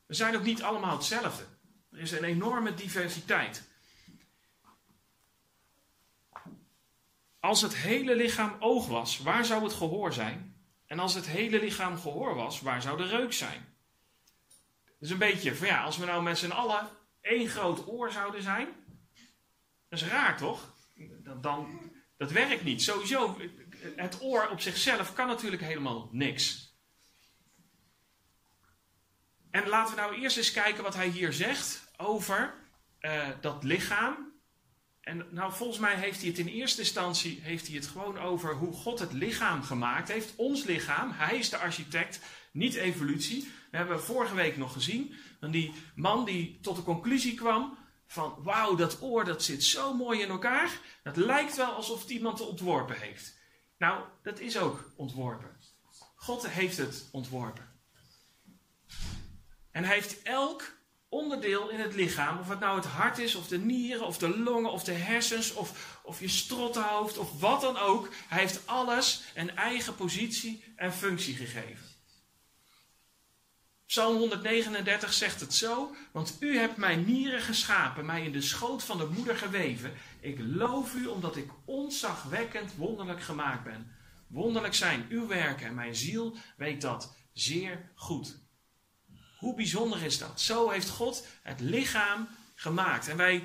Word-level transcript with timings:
We 0.06 0.14
zijn 0.14 0.36
ook 0.36 0.44
niet 0.44 0.64
allemaal 0.64 0.96
hetzelfde. 0.96 1.44
Er 1.92 2.00
is 2.00 2.12
een 2.12 2.24
enorme 2.24 2.74
diversiteit. 2.74 3.64
Als 7.40 7.62
het 7.62 7.76
hele 7.76 8.16
lichaam 8.16 8.56
oog 8.60 8.88
was, 8.88 9.20
waar 9.20 9.46
zou 9.46 9.64
het 9.64 9.74
gehoor 9.74 10.14
zijn? 10.14 10.56
En 10.86 11.00
als 11.00 11.14
het 11.14 11.26
hele 11.26 11.60
lichaam 11.60 11.98
gehoor 11.98 12.36
was, 12.36 12.62
waar 12.62 12.82
zou 12.82 12.98
de 12.98 13.08
reuk 13.08 13.34
zijn? 13.34 13.76
Dus 15.00 15.10
een 15.10 15.18
beetje 15.18 15.56
van 15.56 15.68
ja, 15.68 15.84
als 15.84 15.98
we 15.98 16.06
nou 16.06 16.24
met 16.24 16.38
z'n 16.38 16.52
allen 16.52 16.90
één 17.28 17.48
groot 17.48 17.88
oor 17.88 18.12
zouden 18.12 18.42
zijn, 18.42 18.68
dat 19.90 20.00
is 20.00 20.08
raar 20.08 20.38
toch? 20.38 20.76
Dan, 21.24 21.42
dan, 21.42 21.92
dat 22.18 22.32
werkt 22.32 22.64
niet. 22.64 22.82
Sowieso, 22.82 23.38
het 23.96 24.22
oor 24.22 24.48
op 24.48 24.62
zichzelf 24.62 25.14
kan 25.14 25.28
natuurlijk 25.28 25.62
helemaal 25.62 26.10
niks. 26.12 26.76
En 29.52 29.68
laten 29.68 29.96
we 29.96 30.02
nou 30.02 30.16
eerst 30.16 30.38
eens 30.38 30.52
kijken 30.52 30.84
wat 30.84 30.96
hij 30.96 31.08
hier 31.08 31.34
zegt 31.34 31.92
over 31.98 32.54
uh, 33.02 33.28
dat 33.42 33.64
lichaam. 33.64 34.36
En 35.02 35.28
nou, 35.32 35.54
volgens 35.54 35.80
mij 35.80 35.96
heeft 35.96 36.20
hij 36.20 36.30
het 36.30 36.38
in 36.38 36.48
eerste 36.48 36.82
instantie 36.82 37.40
heeft 37.42 37.68
hij 37.68 37.76
het 37.76 37.88
gewoon 37.88 38.20
over 38.20 38.54
hoe 38.56 38.74
God 38.74 39.00
het 39.00 39.14
lichaam 39.14 39.64
gemaakt 39.64 40.08
heeft. 40.08 40.36
Ons 40.36 40.64
lichaam. 40.64 41.12
Hij 41.12 41.38
is 41.38 41.50
de 41.50 41.58
architect, 41.58 42.20
niet 42.52 42.76
evolutie. 42.76 43.52
We 43.72 43.78
hebben 43.78 44.04
vorige 44.04 44.36
week 44.36 44.58
nog 44.58 44.74
gezien. 44.74 45.14
Van 45.40 45.52
die 45.52 45.74
man 45.96 46.26
die 46.26 46.60
tot 46.62 46.76
de 46.76 46.84
conclusie 46.84 47.34
kwam 47.34 47.78
van 48.08 48.36
wauw, 48.44 48.76
dat 48.76 49.02
oor 49.02 49.26
dat 49.26 49.44
zit 49.44 49.64
zo 49.64 49.94
mooi 49.94 50.22
in 50.22 50.30
elkaar. 50.30 50.80
Dat 51.04 51.16
lijkt 51.16 51.56
wel 51.56 51.72
alsof 51.72 52.02
het 52.02 52.10
iemand 52.10 52.40
het 52.40 52.48
ontworpen 52.48 53.00
heeft. 53.00 53.38
Nou, 53.78 54.04
dat 54.24 54.40
is 54.40 54.58
ook 54.58 54.92
ontworpen. 54.96 55.58
God 56.16 56.48
heeft 56.48 56.78
het 56.78 57.10
ontworpen. 57.12 57.76
En 59.72 59.84
hij 59.84 59.94
heeft 59.94 60.22
elk 60.22 60.76
onderdeel 61.10 61.70
in 61.70 61.80
het 61.80 61.96
lichaam, 61.96 62.40
of 62.40 62.50
het 62.50 62.60
nou 62.60 62.76
het 62.76 62.86
hart 62.86 63.18
is, 63.18 63.36
of 63.36 63.48
de 63.48 63.58
nieren, 63.58 64.06
of 64.06 64.18
de 64.18 64.40
longen, 64.40 64.72
of 64.72 64.84
de 64.84 64.92
hersens, 64.92 65.54
of, 65.54 66.00
of 66.04 66.20
je 66.20 66.28
strottenhoofd, 66.28 67.18
of 67.18 67.40
wat 67.40 67.62
dan 67.62 67.78
ook. 67.78 68.10
Hij 68.28 68.40
heeft 68.40 68.68
alles 68.68 69.24
een 69.36 69.56
eigen 69.56 69.96
positie 69.96 70.74
en 70.76 70.94
functie 70.94 71.36
gegeven. 71.36 71.97
Psalm 73.88 74.18
139 74.18 75.14
zegt 75.14 75.40
het 75.40 75.54
zo, 75.54 75.96
want 76.12 76.38
u 76.40 76.58
hebt 76.58 76.78
mijn 76.78 77.06
nieren 77.06 77.42
geschapen, 77.42 78.06
mij 78.06 78.26
in 78.26 78.32
de 78.32 78.42
schoot 78.42 78.84
van 78.84 78.98
de 78.98 79.06
moeder 79.06 79.36
geweven. 79.36 79.94
Ik 80.20 80.40
loof 80.40 80.96
u 80.96 81.06
omdat 81.06 81.36
ik 81.36 81.50
onzagwekkend 81.66 82.76
wonderlijk 82.76 83.22
gemaakt 83.22 83.64
ben. 83.64 83.92
Wonderlijk 84.28 84.74
zijn 84.74 85.06
uw 85.10 85.28
werken 85.28 85.68
en 85.68 85.76
mijn 85.76 85.96
ziel 85.96 86.38
weet 86.58 86.82
dat 86.82 87.16
zeer 87.34 87.92
goed. 87.96 88.40
Hoe 89.38 89.56
bijzonder 89.56 90.04
is 90.04 90.18
dat? 90.18 90.42
Zo 90.42 90.70
heeft 90.70 90.90
God 90.90 91.28
het 91.44 91.60
lichaam 91.60 92.28
gemaakt. 92.56 93.08
En 93.08 93.18
wij, 93.18 93.44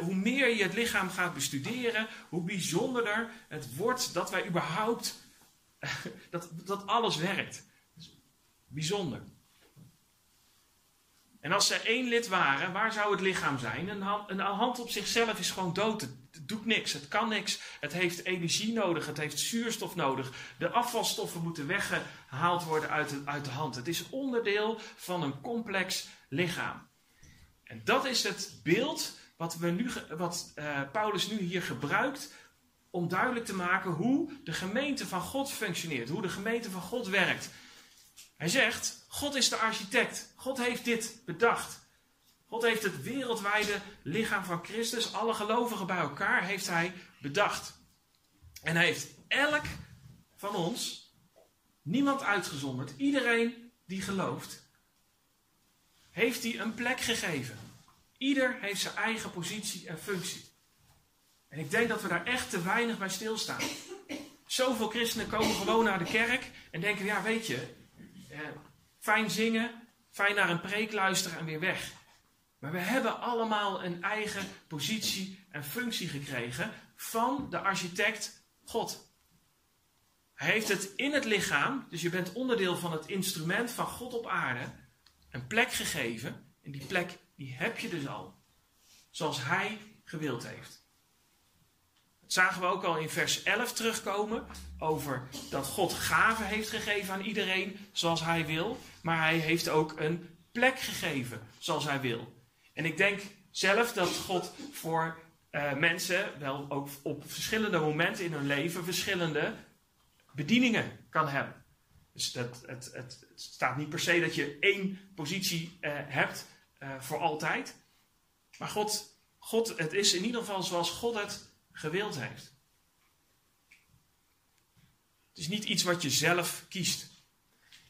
hoe 0.00 0.14
meer 0.14 0.56
je 0.56 0.62
het 0.62 0.74
lichaam 0.74 1.10
gaat 1.10 1.34
bestuderen, 1.34 2.06
hoe 2.28 2.44
bijzonderder 2.44 3.30
het 3.48 3.76
wordt 3.76 4.14
dat 4.14 4.30
wij 4.30 4.46
überhaupt, 4.46 5.14
dat, 6.30 6.50
dat 6.64 6.86
alles 6.86 7.16
werkt. 7.16 7.66
Bijzonder. 8.66 9.33
En 11.44 11.52
als 11.52 11.66
ze 11.66 11.74
één 11.74 12.08
lid 12.08 12.28
waren, 12.28 12.72
waar 12.72 12.92
zou 12.92 13.12
het 13.12 13.20
lichaam 13.20 13.58
zijn? 13.58 13.88
Een 13.88 14.40
hand, 14.40 14.78
op 14.78 14.90
zichzelf 14.90 15.38
is 15.38 15.50
gewoon 15.50 15.72
dood. 15.72 16.00
Het, 16.00 16.12
doet 16.42 16.66
niks, 16.66 16.92
het 16.92 17.08
kan 17.08 17.28
niks. 17.28 17.60
Het 17.80 17.92
heeft 17.92 18.24
energie 18.24 18.72
nodig, 18.72 19.06
het 19.06 19.16
heeft 19.16 19.38
zuurstof 19.38 19.94
nodig. 19.94 20.32
De 20.58 20.68
afvalstoffen 20.68 21.42
moeten 21.42 21.66
weggehaald 21.66 22.64
worden 22.64 22.90
uit 22.90 23.44
de, 23.44 23.50
hand. 23.50 23.74
Het 23.74 23.88
is 23.88 24.08
onderdeel 24.10 24.78
van 24.96 25.22
een 25.22 25.40
complex 25.40 26.06
lichaam. 26.28 26.88
En 27.64 27.80
dat 27.84 28.04
is 28.04 28.22
het 28.22 28.60
beeld 28.62 29.18
wat, 29.36 29.56
we 29.56 29.70
nu, 29.70 29.90
wat 30.16 30.52
uh, 30.56 30.80
Paulus 30.92 31.28
nu 31.28 31.38
hier 31.38 31.62
gebruikt 31.62 32.32
om 32.90 33.08
duidelijk 33.08 33.44
te 33.44 33.54
maken 33.54 33.90
hoe 33.90 34.30
de 34.44 34.52
gemeente 34.52 35.06
van 35.06 35.20
God 35.20 35.50
functioneert, 35.52 36.08
hoe 36.08 36.22
de 36.22 36.28
gemeente 36.28 36.70
van 36.70 36.82
God 36.82 37.08
werkt. 37.08 37.50
Hij 38.36 38.48
zegt, 38.48 39.04
God 39.08 39.34
is 39.34 39.48
de 39.48 39.56
architect. 39.56 40.32
God 40.44 40.58
heeft 40.58 40.84
dit 40.84 41.22
bedacht. 41.24 41.88
God 42.46 42.62
heeft 42.62 42.82
het 42.82 43.02
wereldwijde 43.02 43.80
lichaam 44.02 44.44
van 44.44 44.64
Christus, 44.64 45.12
alle 45.12 45.34
gelovigen 45.34 45.86
bij 45.86 45.96
elkaar, 45.96 46.44
heeft 46.44 46.68
hij 46.68 46.92
bedacht. 47.20 47.74
En 48.62 48.76
hij 48.76 48.84
heeft 48.84 49.06
elk 49.28 49.62
van 50.36 50.54
ons, 50.54 51.12
niemand 51.82 52.22
uitgezonderd, 52.22 52.92
iedereen 52.96 53.72
die 53.86 54.02
gelooft, 54.02 54.68
heeft 56.10 56.42
hij 56.42 56.60
een 56.60 56.74
plek 56.74 57.00
gegeven. 57.00 57.58
Ieder 58.18 58.58
heeft 58.60 58.80
zijn 58.80 58.96
eigen 58.96 59.30
positie 59.30 59.88
en 59.88 59.98
functie. 59.98 60.44
En 61.48 61.58
ik 61.58 61.70
denk 61.70 61.88
dat 61.88 62.02
we 62.02 62.08
daar 62.08 62.26
echt 62.26 62.50
te 62.50 62.62
weinig 62.62 62.98
bij 62.98 63.08
stilstaan. 63.08 63.60
Zoveel 64.46 64.88
christenen 64.88 65.28
komen 65.28 65.54
gewoon 65.54 65.84
naar 65.84 65.98
de 65.98 66.10
kerk 66.10 66.50
en 66.70 66.80
denken, 66.80 67.04
ja 67.04 67.22
weet 67.22 67.46
je, 67.46 67.74
eh, 68.30 68.38
fijn 68.98 69.30
zingen, 69.30 69.83
fijn 70.14 70.34
naar 70.34 70.50
een 70.50 70.60
preek 70.60 70.92
luisteren 70.92 71.38
en 71.38 71.44
weer 71.44 71.60
weg. 71.60 71.92
Maar 72.58 72.72
we 72.72 72.78
hebben 72.78 73.20
allemaal 73.20 73.84
een 73.84 74.02
eigen 74.02 74.48
positie 74.68 75.44
en 75.50 75.64
functie 75.64 76.08
gekregen 76.08 76.72
van 76.96 77.46
de 77.50 77.58
architect 77.58 78.46
God. 78.64 79.12
Hij 80.34 80.50
heeft 80.50 80.68
het 80.68 80.92
in 80.96 81.12
het 81.12 81.24
lichaam, 81.24 81.86
dus 81.88 82.02
je 82.02 82.10
bent 82.10 82.32
onderdeel 82.32 82.76
van 82.76 82.92
het 82.92 83.06
instrument 83.06 83.70
van 83.70 83.86
God 83.86 84.14
op 84.14 84.26
aarde, 84.26 84.72
een 85.30 85.46
plek 85.46 85.72
gegeven. 85.72 86.54
En 86.62 86.72
die 86.72 86.86
plek, 86.86 87.18
die 87.36 87.54
heb 87.54 87.78
je 87.78 87.88
dus 87.88 88.06
al. 88.06 88.42
Zoals 89.10 89.44
hij 89.44 89.78
gewild 90.04 90.46
heeft. 90.46 90.83
Zagen 92.34 92.60
we 92.60 92.66
ook 92.66 92.84
al 92.84 92.96
in 92.96 93.10
vers 93.10 93.42
11 93.42 93.72
terugkomen. 93.72 94.46
Over 94.78 95.28
dat 95.50 95.66
God 95.66 95.92
gaven 95.92 96.46
heeft 96.46 96.68
gegeven 96.68 97.14
aan 97.14 97.20
iedereen 97.20 97.76
zoals 97.92 98.24
hij 98.24 98.46
wil. 98.46 98.78
Maar 99.02 99.18
hij 99.18 99.36
heeft 99.36 99.68
ook 99.68 100.00
een 100.00 100.36
plek 100.52 100.80
gegeven 100.80 101.40
zoals 101.58 101.84
hij 101.84 102.00
wil. 102.00 102.32
En 102.72 102.84
ik 102.84 102.96
denk 102.96 103.20
zelf 103.50 103.92
dat 103.92 104.08
God 104.08 104.52
voor 104.72 105.18
uh, 105.50 105.72
mensen 105.72 106.38
wel 106.38 106.66
ook 106.68 106.88
op 107.02 107.22
verschillende 107.26 107.78
momenten 107.78 108.24
in 108.24 108.32
hun 108.32 108.46
leven 108.46 108.84
verschillende 108.84 109.54
bedieningen 110.32 111.06
kan 111.10 111.28
hebben. 111.28 111.64
Dus 112.12 112.32
dat, 112.32 112.62
het, 112.66 112.90
het, 112.92 113.26
staat 113.34 113.76
niet 113.76 113.88
per 113.88 114.00
se 114.00 114.20
dat 114.20 114.34
je 114.34 114.56
één 114.60 114.98
positie 115.14 115.78
uh, 115.80 115.90
hebt 115.94 116.46
uh, 116.78 117.00
voor 117.00 117.18
altijd. 117.18 117.74
Maar 118.58 118.68
God, 118.68 119.18
God, 119.38 119.78
het 119.78 119.92
is 119.92 120.14
in 120.14 120.24
ieder 120.24 120.40
geval 120.40 120.62
zoals 120.62 120.90
God 120.90 121.14
het 121.14 121.52
gewild 121.74 122.20
heeft. 122.20 122.52
Het 125.28 125.38
is 125.38 125.48
niet 125.48 125.64
iets 125.64 125.82
wat 125.82 126.02
je 126.02 126.10
zelf 126.10 126.64
kiest. 126.68 127.12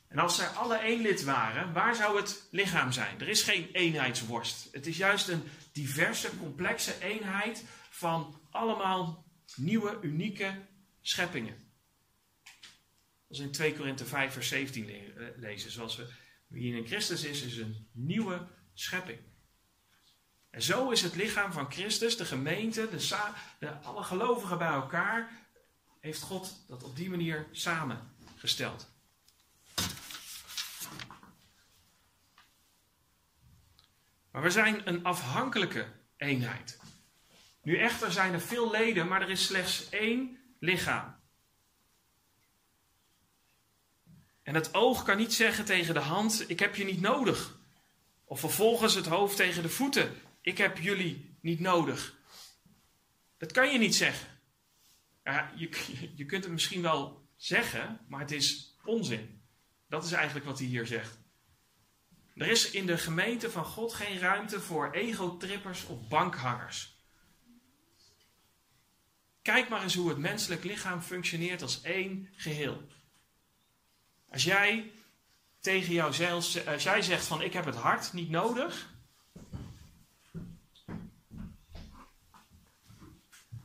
En 0.08 0.18
als 0.18 0.36
zij 0.36 0.46
alle 0.46 0.76
één 0.76 1.00
lid 1.00 1.24
waren, 1.24 1.72
waar 1.72 1.94
zou 1.94 2.16
het 2.16 2.48
lichaam 2.50 2.92
zijn? 2.92 3.20
Er 3.20 3.28
is 3.28 3.42
geen 3.42 3.68
eenheidsworst. 3.72 4.68
Het 4.72 4.86
is 4.86 4.96
juist 4.96 5.28
een 5.28 5.42
diverse, 5.72 6.36
complexe 6.38 7.02
eenheid 7.02 7.64
van 7.90 8.40
allemaal 8.50 9.26
nieuwe, 9.56 9.98
unieke 10.02 10.66
scheppingen. 11.00 11.72
Als 13.28 13.38
in 13.38 13.52
2 13.52 13.74
Korinthe 13.74 14.04
5, 14.04 14.32
vers 14.32 14.48
17 14.48 14.88
eh, 14.88 15.26
lezen. 15.36 15.70
Zoals 15.70 15.96
we, 15.96 16.08
wie 16.46 16.76
in 16.76 16.86
Christus 16.86 17.24
is, 17.24 17.42
is 17.42 17.56
een 17.56 17.88
nieuwe 17.92 18.48
schepping. 18.74 19.18
En 20.54 20.62
zo 20.62 20.90
is 20.90 21.02
het 21.02 21.14
lichaam 21.14 21.52
van 21.52 21.72
Christus, 21.72 22.16
de 22.16 22.24
gemeente, 22.24 22.88
de, 23.58 23.70
alle 23.82 24.02
gelovigen 24.02 24.58
bij 24.58 24.68
elkaar, 24.68 25.30
heeft 26.00 26.20
God 26.20 26.64
dat 26.68 26.82
op 26.82 26.96
die 26.96 27.10
manier 27.10 27.46
samengesteld. 27.52 28.88
Maar 34.30 34.42
we 34.42 34.50
zijn 34.50 34.88
een 34.88 35.04
afhankelijke 35.04 35.86
eenheid. 36.16 36.78
Nu 37.62 37.78
echter 37.78 38.12
zijn 38.12 38.32
er 38.32 38.40
veel 38.40 38.70
leden, 38.70 39.08
maar 39.08 39.22
er 39.22 39.30
is 39.30 39.44
slechts 39.44 39.88
één 39.88 40.38
lichaam. 40.58 41.16
En 44.42 44.54
het 44.54 44.74
oog 44.74 45.02
kan 45.02 45.16
niet 45.16 45.34
zeggen 45.34 45.64
tegen 45.64 45.94
de 45.94 46.00
hand: 46.00 46.44
Ik 46.50 46.58
heb 46.58 46.74
je 46.74 46.84
niet 46.84 47.00
nodig. 47.00 47.56
Of 48.24 48.40
vervolgens 48.40 48.94
het 48.94 49.06
hoofd 49.06 49.36
tegen 49.36 49.62
de 49.62 49.68
voeten: 49.68 50.14
Ik 50.44 50.58
heb 50.58 50.78
jullie 50.78 51.36
niet 51.40 51.60
nodig. 51.60 52.16
Dat 53.36 53.52
kan 53.52 53.72
je 53.72 53.78
niet 53.78 53.94
zeggen. 53.94 54.28
Ja, 55.22 55.52
je, 55.56 55.68
je 56.16 56.24
kunt 56.24 56.44
het 56.44 56.52
misschien 56.52 56.82
wel 56.82 57.28
zeggen, 57.36 58.00
maar 58.08 58.20
het 58.20 58.30
is 58.30 58.76
onzin. 58.84 59.42
Dat 59.88 60.04
is 60.04 60.12
eigenlijk 60.12 60.46
wat 60.46 60.58
hij 60.58 60.66
hier 60.66 60.86
zegt. 60.86 61.18
Er 62.34 62.46
is 62.46 62.70
in 62.70 62.86
de 62.86 62.98
gemeente 62.98 63.50
van 63.50 63.64
God 63.64 63.94
geen 63.94 64.18
ruimte 64.18 64.60
voor 64.60 64.90
egotrippers 64.90 65.84
of 65.84 66.08
bankhangers. 66.08 66.96
Kijk 69.42 69.68
maar 69.68 69.82
eens 69.82 69.94
hoe 69.94 70.08
het 70.08 70.18
menselijk 70.18 70.64
lichaam 70.64 71.02
functioneert 71.02 71.62
als 71.62 71.82
één 71.82 72.28
geheel. 72.32 72.88
Als 74.30 74.44
jij 74.44 74.92
tegen 75.60 75.92
jouzelf, 75.92 76.66
als 76.66 76.82
jij 76.82 77.02
zegt 77.02 77.26
van 77.26 77.42
ik 77.42 77.52
heb 77.52 77.64
het 77.64 77.74
hart 77.74 78.12
niet 78.12 78.30
nodig, 78.30 78.93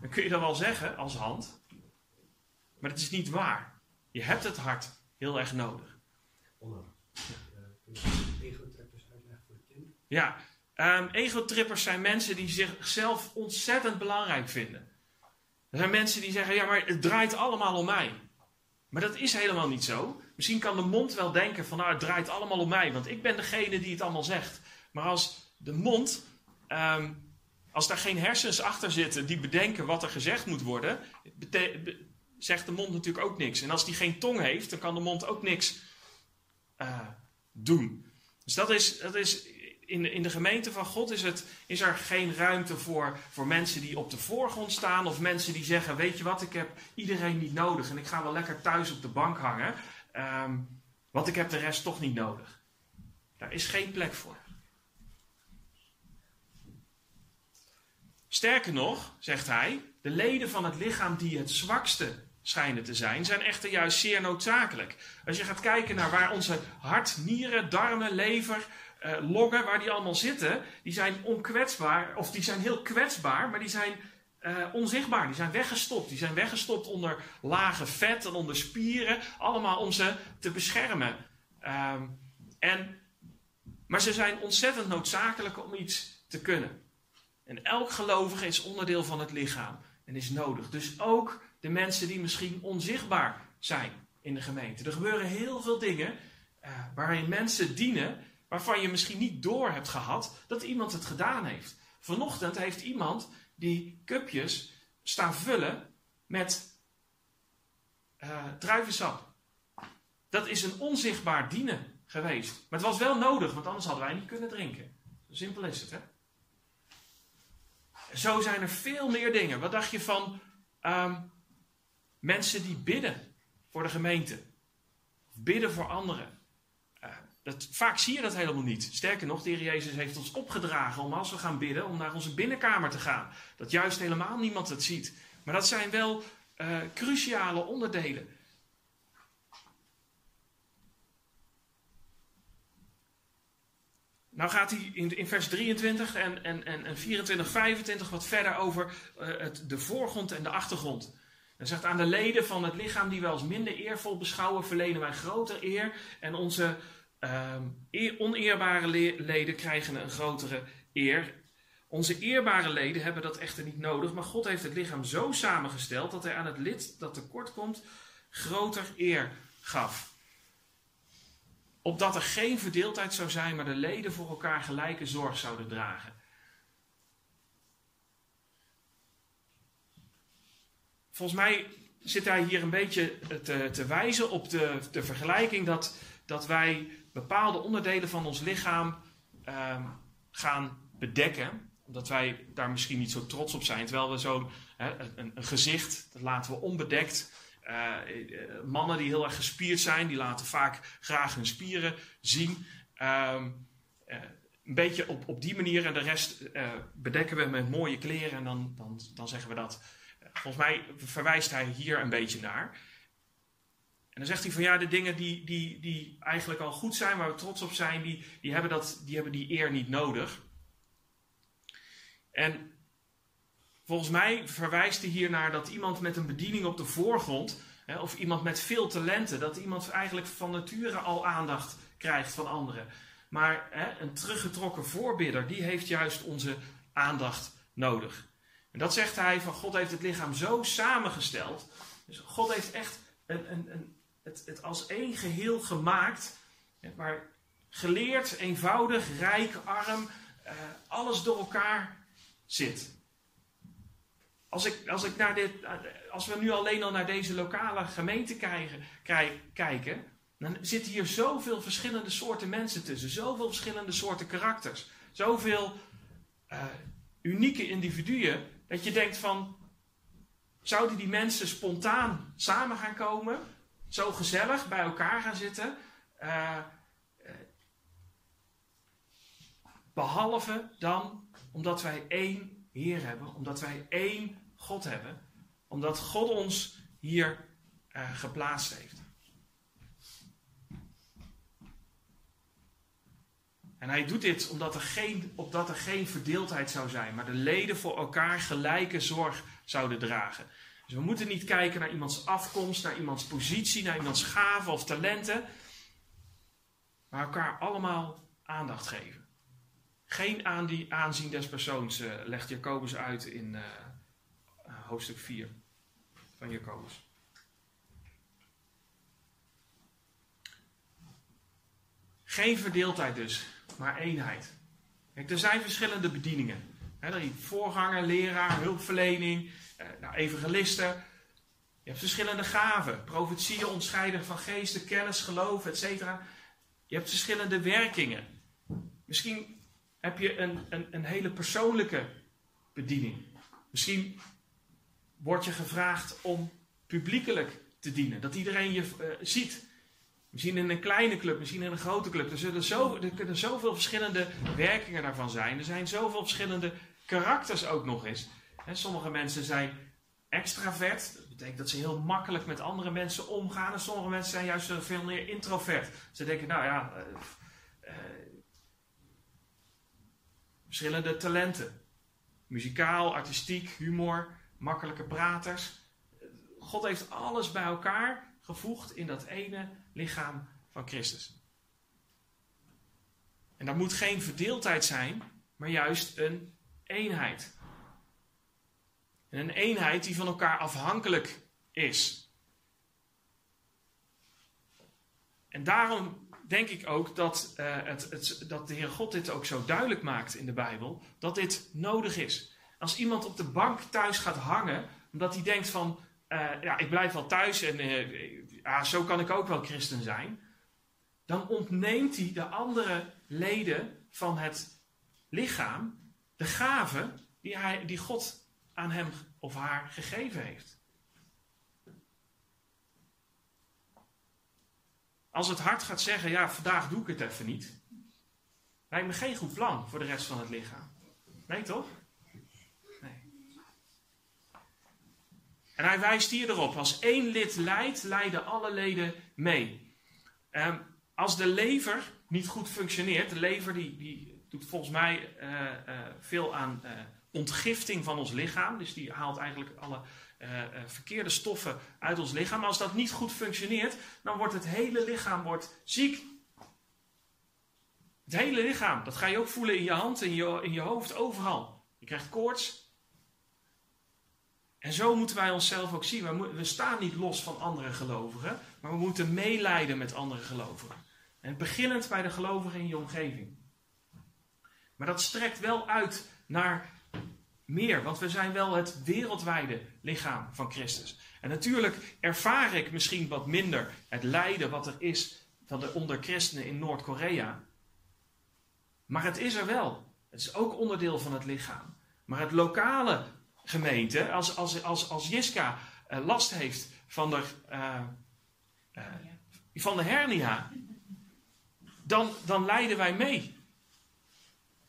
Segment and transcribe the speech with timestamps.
[0.09, 1.63] dan kun je dat wel zeggen als hand,
[2.79, 3.81] maar het is niet waar.
[4.11, 5.97] Je hebt het hart heel erg nodig.
[10.07, 10.35] Ja,
[10.75, 14.87] um, egotrippers zijn mensen die zichzelf ontzettend belangrijk vinden.
[15.69, 18.13] Er zijn mensen die zeggen, ja maar het draait allemaal om mij.
[18.89, 20.21] Maar dat is helemaal niet zo.
[20.35, 23.21] Misschien kan de mond wel denken van nou het draait allemaal om mij, want ik
[23.21, 24.61] ben degene die het allemaal zegt.
[24.91, 26.25] Maar als de mond,
[26.67, 27.13] ehm,
[27.71, 30.99] als daar geen hersens achter zitten die bedenken wat er gezegd moet worden,
[32.37, 33.61] zegt de mond natuurlijk ook niks.
[33.61, 35.79] En als die geen tong heeft, dan kan de mond ook niks
[36.77, 37.07] uh,
[37.51, 38.05] doen.
[38.45, 39.47] Dus dat is, dat is
[39.89, 43.81] in, in de gemeente van God is, het, is er geen ruimte voor, voor mensen
[43.81, 45.07] die op de voorgrond staan.
[45.07, 47.89] Of mensen die zeggen: Weet je wat, ik heb iedereen niet nodig.
[47.89, 49.73] En ik ga wel lekker thuis op de bank hangen.
[50.43, 52.61] Um, want ik heb de rest toch niet nodig.
[53.37, 54.37] Daar is geen plek voor.
[58.29, 63.25] Sterker nog, zegt hij, de leden van het lichaam die het zwakste schijnen te zijn,
[63.25, 64.95] zijn echter juist zeer noodzakelijk.
[65.25, 68.67] Als je gaat kijken naar waar onze hart, nieren, darmen, lever,
[69.05, 73.59] uh, loggen, waar die allemaal zitten, die zijn onkwetsbaar, of die zijn heel kwetsbaar, maar
[73.59, 73.95] die zijn
[74.41, 75.25] uh, onzichtbaar.
[75.25, 76.09] Die zijn weggestopt.
[76.09, 81.15] Die zijn weggestopt onder lage vet en onder spieren, allemaal om ze te beschermen.
[81.67, 82.19] Um,
[82.59, 82.99] en,
[83.87, 86.88] maar ze zijn ontzettend noodzakelijk om iets te kunnen.
[87.49, 90.69] En elk gelovige is onderdeel van het lichaam en is nodig.
[90.69, 94.83] Dus ook de mensen die misschien onzichtbaar zijn in de gemeente.
[94.83, 96.13] Er gebeuren heel veel dingen
[96.63, 101.45] uh, waarin mensen dienen waarvan je misschien niet door hebt gehad dat iemand het gedaan
[101.45, 101.75] heeft.
[101.99, 105.93] Vanochtend heeft iemand die cupjes staan vullen
[106.25, 106.79] met
[108.19, 109.33] uh, druivensap.
[110.29, 112.65] Dat is een onzichtbaar dienen geweest.
[112.69, 114.95] Maar het was wel nodig, want anders hadden wij niet kunnen drinken.
[115.29, 115.99] Simpel is het, hè?
[118.13, 119.59] Zo zijn er veel meer dingen.
[119.59, 120.39] Wat dacht je van
[120.81, 121.31] um,
[122.19, 123.35] mensen die bidden
[123.71, 124.39] voor de gemeente?
[125.33, 126.39] Bidden voor anderen.
[127.43, 128.89] Dat, vaak zie je dat helemaal niet.
[128.91, 132.13] Sterker nog, de Heer Jezus heeft ons opgedragen om als we gaan bidden, om naar
[132.13, 133.29] onze binnenkamer te gaan.
[133.55, 135.13] Dat juist helemaal niemand het ziet.
[135.43, 136.23] Maar dat zijn wel
[136.57, 138.27] uh, cruciale onderdelen.
[144.39, 148.55] Nou gaat hij in, in vers 23 en, en, en, en 24, 25 wat verder
[148.55, 151.15] over uh, het, de voorgrond en de achtergrond.
[151.57, 155.01] Hij zegt aan de leden van het lichaam die wij als minder eervol beschouwen, verlenen
[155.01, 155.91] wij groter eer.
[156.19, 156.75] En onze
[157.21, 161.33] Um, oneerbare leden krijgen een grotere eer.
[161.87, 166.11] Onze eerbare leden hebben dat echter niet nodig, maar God heeft het lichaam zo samengesteld
[166.11, 167.83] dat hij aan het lid dat tekort komt
[168.29, 170.13] groter eer gaf.
[171.89, 176.13] Opdat er geen verdeeldheid zou zijn, maar de leden voor elkaar gelijke zorg zouden dragen.
[181.11, 181.65] Volgens mij
[181.99, 186.87] zit hij hier een beetje te, te wijzen op de, de vergelijking dat, dat wij
[187.13, 188.97] bepaalde onderdelen van ons lichaam
[189.45, 189.99] um,
[190.31, 191.71] gaan bedekken.
[191.85, 193.85] Omdat wij daar misschien niet zo trots op zijn.
[193.85, 194.47] Terwijl we zo'n
[194.77, 197.31] een, een, gezicht, dat laten we onbedekt.
[197.69, 197.97] Uh,
[198.65, 202.65] mannen die heel erg gespierd zijn, die laten vaak graag hun spieren zien.
[203.01, 203.67] Um,
[204.07, 204.17] uh,
[204.63, 206.43] een beetje op, op die manier en de rest
[206.93, 209.83] bedekken we met mooie kleren en dan, dan, dan zeggen we dat.
[210.33, 212.77] Volgens mij verwijst hij hier een beetje naar.
[214.09, 217.17] En dan zegt hij van ja, de dingen die, die, die eigenlijk al goed zijn,
[217.17, 220.41] waar we trots op zijn, die, die, hebben, dat, die hebben die eer niet nodig.
[222.31, 222.71] En
[223.89, 227.99] volgens mij verwijst hij hier naar dat iemand met een bediening op de voorgrond, hè,
[227.99, 232.87] of iemand met veel talenten, dat iemand eigenlijk van nature al aandacht krijgt van anderen.
[233.29, 236.55] Maar hè, een teruggetrokken voorbidder, die heeft juist onze
[236.93, 238.27] aandacht nodig.
[238.71, 241.67] En dat zegt hij van God heeft het lichaam zo samengesteld.
[242.05, 246.37] Dus God heeft echt een, een, een het, het als één geheel gemaakt.
[246.95, 247.27] Waar
[247.69, 250.09] geleerd, eenvoudig, rijk, arm,
[250.45, 250.51] uh,
[250.87, 251.97] alles door elkaar
[252.45, 252.97] zit.
[254.49, 255.51] Als, ik, als, ik naar dit,
[256.11, 258.83] als we nu alleen al naar deze lokale gemeente kijken,
[259.53, 260.03] kijken,
[260.37, 265.73] dan zitten hier zoveel verschillende soorten mensen tussen, zoveel verschillende soorten karakters, zoveel
[266.51, 266.63] uh,
[267.21, 269.57] unieke individuen, dat je denkt van,
[270.61, 273.39] zouden die mensen spontaan samen gaan komen?
[273.89, 275.77] zo gezellig bij elkaar gaan zitten.
[276.23, 276.57] Uh,
[279.93, 285.21] behalve dan omdat wij één Heer hebben, omdat wij één God hebben,
[285.67, 287.45] omdat God ons hier
[287.91, 289.01] uh, geplaatst heeft.
[293.77, 297.31] En hij doet dit omdat er, geen, opdat er geen verdeeldheid zou zijn, maar de
[297.31, 300.45] leden voor elkaar gelijke zorg zouden dragen.
[300.85, 304.83] Dus we moeten niet kijken naar iemands afkomst, naar iemands positie, naar iemands gaven of
[304.83, 305.43] talenten.
[307.09, 309.27] Maar elkaar allemaal aandacht geven.
[310.05, 310.45] Geen
[310.89, 313.61] aanzien des persoons, uh, legt Jacobus uit in uh,
[314.89, 315.49] hoofdstuk 4
[316.37, 317.07] van Jacobus.
[322.23, 323.45] Geen verdeeldheid dus,
[323.77, 324.53] maar eenheid.
[325.13, 326.77] Kijk, er zijn verschillende bedieningen.
[326.99, 331.03] He, voorganger, leraar, hulpverlening, eh, nou, evangelisten.
[331.83, 333.03] Je hebt verschillende gaven.
[333.03, 335.99] Profetieën, ontscheiden van geesten, kennis, geloof, etc.
[336.85, 338.27] Je hebt verschillende werkingen.
[339.05, 339.63] Misschien
[339.99, 342.09] heb je een, een, een hele persoonlijke
[342.73, 343.15] bediening.
[343.71, 344.19] Misschien
[345.19, 346.51] word je gevraagd om
[346.87, 348.21] publiekelijk te dienen.
[348.21, 349.67] Dat iedereen je uh, ziet.
[350.29, 352.31] Misschien in een kleine club, misschien in een grote club.
[352.31, 355.57] Er, zullen zo, er kunnen zoveel verschillende werkingen daarvan zijn.
[355.57, 356.73] Er zijn zoveel verschillende
[357.05, 358.29] karakters ook nog eens.
[358.71, 359.77] sommige mensen zijn
[360.29, 361.15] extravert.
[361.15, 363.73] Dat betekent dat ze heel makkelijk met andere mensen omgaan.
[363.73, 365.89] En sommige mensen zijn juist veel meer introvert.
[366.11, 367.03] Ze denken, nou ja, uh,
[367.83, 367.95] uh,
[370.65, 371.81] verschillende talenten.
[372.47, 375.71] Muzikaal, artistiek, humor, makkelijke praters.
[376.59, 381.43] God heeft alles bij elkaar gevoegd in dat ene lichaam van Christus.
[383.57, 385.23] En dat moet geen verdeeldheid zijn,
[385.55, 387.57] maar juist een eenheid.
[389.29, 391.41] En een eenheid die van elkaar afhankelijk
[391.71, 392.29] is.
[395.49, 399.45] En daarom denk ik ook dat, uh, het, het, dat de Heer God dit ook
[399.45, 402.57] zo duidelijk maakt in de Bijbel, dat dit nodig is.
[402.79, 406.89] Als iemand op de bank thuis gaat hangen, omdat hij denkt van, uh, ja, ik
[406.89, 407.77] blijf wel thuis en
[408.63, 410.39] ja, zo kan ik ook wel christen zijn,
[411.25, 414.81] dan ontneemt hij de andere leden van het
[415.29, 420.77] lichaam de gave die, hij, die God aan hem of haar gegeven heeft.
[425.31, 427.81] Als het hart gaat zeggen, ja, vandaag doe ik het even niet,
[428.89, 430.91] lijkt me geen goed plan voor de rest van het lichaam.
[431.47, 431.87] Nee, toch?
[435.79, 439.95] En hij wijst hier erop, als één lid leidt, leiden alle leden mee.
[440.51, 440.81] Um,
[441.15, 445.99] als de lever niet goed functioneert, de lever die, die doet volgens mij uh, uh,
[446.19, 446.91] veel aan uh,
[447.31, 448.77] ontgifting van ons lichaam.
[448.77, 450.01] Dus die haalt eigenlijk alle
[450.85, 452.59] verkeerde stoffen uit ons lichaam.
[452.59, 456.23] Maar als dat niet goed functioneert, dan wordt het hele lichaam wordt ziek.
[458.25, 460.81] Het hele lichaam, dat ga je ook voelen in je hand, in je, in je
[460.81, 461.85] hoofd, overal.
[461.97, 462.88] Je krijgt koorts,
[464.79, 466.53] en zo moeten wij onszelf ook zien.
[466.55, 470.95] We, staan niet los van andere gelovigen, maar we moeten meeleiden met andere gelovigen.
[471.39, 473.57] En beginnend bij de gelovigen in je omgeving.
[474.95, 476.89] Maar dat strekt wel uit naar
[477.65, 481.19] meer, want we zijn wel het wereldwijde lichaam van Christus.
[481.41, 486.23] En natuurlijk ervaar ik misschien wat minder het lijden wat er is van de onder
[486.23, 487.63] christenen in Noord-Korea.
[489.05, 490.13] Maar het is er wel.
[490.29, 491.95] Het is ook onderdeel van het lichaam.
[492.25, 493.25] Maar het lokale
[493.69, 495.79] gemeente, als, als, als, als Jiska
[496.09, 498.01] uh, last heeft van de, uh,
[498.93, 499.05] uh,
[499.73, 500.71] van de hernia,
[502.03, 503.57] dan, dan lijden wij mee.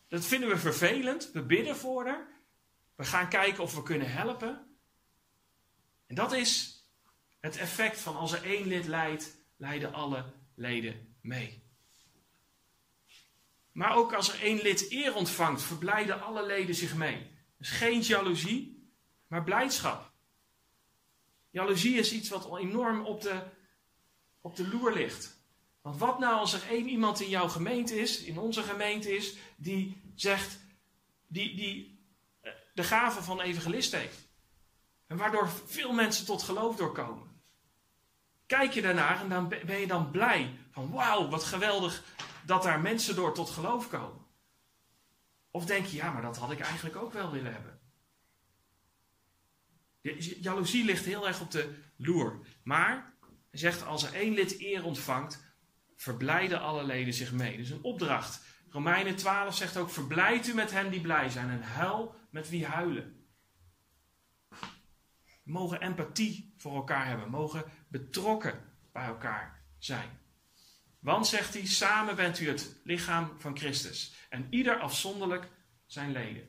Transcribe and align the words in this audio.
Dat 0.08 0.26
vinden 0.26 0.48
we 0.48 0.56
vervelend. 0.56 1.30
We 1.32 1.42
bidden 1.42 1.76
voor 1.76 2.06
haar. 2.06 2.26
We 2.94 3.04
gaan 3.04 3.28
kijken 3.28 3.62
of 3.62 3.74
we 3.74 3.82
kunnen 3.82 4.12
helpen. 4.12 4.78
En 6.06 6.14
dat 6.14 6.32
is 6.32 6.82
het 7.40 7.56
effect 7.56 8.00
van 8.00 8.16
als 8.16 8.32
er 8.32 8.44
één 8.44 8.66
lid 8.66 8.86
lijdt, 8.86 9.36
lijden 9.56 9.92
alle 9.92 10.32
leden 10.54 11.16
mee. 11.20 11.62
Maar 13.72 13.94
ook 13.94 14.12
als 14.12 14.32
er 14.32 14.40
één 14.40 14.60
lid 14.62 14.90
eer 14.90 15.14
ontvangt, 15.14 15.62
verblijden 15.62 16.22
alle 16.22 16.46
leden 16.46 16.74
zich 16.74 16.94
mee. 16.94 17.38
Dus 17.60 17.70
geen 17.70 18.00
jaloezie, 18.00 18.90
maar 19.26 19.44
blijdschap. 19.44 20.12
Jaloezie 21.50 21.94
is 21.98 22.12
iets 22.12 22.28
wat 22.28 22.58
enorm 22.58 23.04
op 23.04 23.20
de, 23.20 23.42
op 24.40 24.56
de 24.56 24.68
loer 24.68 24.92
ligt. 24.92 25.38
Want 25.80 25.98
wat 25.98 26.18
nou 26.18 26.34
als 26.34 26.52
er 26.52 26.68
één 26.68 26.88
iemand 26.88 27.20
in 27.20 27.28
jouw 27.28 27.48
gemeente 27.48 28.00
is, 28.00 28.22
in 28.22 28.38
onze 28.38 28.62
gemeente 28.62 29.16
is, 29.16 29.36
die 29.56 30.02
zegt, 30.14 30.58
die, 31.26 31.56
die 31.56 31.98
eh, 32.40 32.52
de 32.74 32.82
gave 32.82 33.22
van 33.22 33.40
evangelist 33.40 33.92
heeft. 33.92 34.28
En 35.06 35.16
waardoor 35.16 35.48
veel 35.66 35.92
mensen 35.92 36.26
tot 36.26 36.42
geloof 36.42 36.76
doorkomen. 36.76 37.42
Kijk 38.46 38.72
je 38.72 38.82
daarnaar 38.82 39.20
en 39.20 39.28
dan 39.28 39.48
ben 39.48 39.80
je 39.80 39.86
dan 39.86 40.10
blij 40.10 40.58
van 40.70 40.90
wauw, 40.90 41.28
wat 41.28 41.44
geweldig 41.44 42.04
dat 42.44 42.62
daar 42.62 42.80
mensen 42.80 43.14
door 43.14 43.34
tot 43.34 43.50
geloof 43.50 43.88
komen. 43.88 44.19
Of 45.50 45.66
denk 45.66 45.86
je, 45.86 45.96
ja, 45.96 46.12
maar 46.12 46.22
dat 46.22 46.36
had 46.36 46.50
ik 46.50 46.60
eigenlijk 46.60 46.96
ook 46.96 47.12
wel 47.12 47.30
willen 47.30 47.52
hebben. 47.52 47.80
Jaloezie 50.40 50.84
ligt 50.84 51.04
heel 51.04 51.26
erg 51.26 51.40
op 51.40 51.50
de 51.50 51.74
loer. 51.96 52.46
Maar, 52.62 53.14
hij 53.50 53.60
zegt, 53.60 53.84
als 53.84 54.04
er 54.04 54.14
één 54.14 54.34
lid 54.34 54.60
eer 54.60 54.84
ontvangt, 54.84 55.44
verblijden 55.96 56.60
alle 56.60 56.84
leden 56.84 57.14
zich 57.14 57.32
mee. 57.32 57.56
Dus 57.56 57.70
een 57.70 57.82
opdracht. 57.82 58.44
Romeinen 58.68 59.16
12 59.16 59.54
zegt 59.54 59.76
ook, 59.76 59.90
verblijd 59.90 60.46
u 60.46 60.54
met 60.54 60.70
hen 60.70 60.90
die 60.90 61.00
blij 61.00 61.28
zijn 61.28 61.50
en 61.50 61.62
huil 61.62 62.14
met 62.30 62.48
wie 62.48 62.66
huilen. 62.66 63.26
We 65.42 65.56
mogen 65.56 65.80
empathie 65.80 66.54
voor 66.56 66.74
elkaar 66.74 67.06
hebben, 67.06 67.30
mogen 67.30 67.64
betrokken 67.88 68.64
bij 68.92 69.04
elkaar 69.04 69.64
zijn. 69.78 70.18
Want, 71.00 71.26
zegt 71.26 71.54
hij, 71.54 71.66
samen 71.66 72.16
bent 72.16 72.40
u 72.40 72.48
het 72.48 72.74
lichaam 72.84 73.32
van 73.38 73.56
Christus. 73.56 74.12
En 74.28 74.46
ieder 74.50 74.78
afzonderlijk 74.78 75.48
zijn 75.86 76.12
leden. 76.12 76.48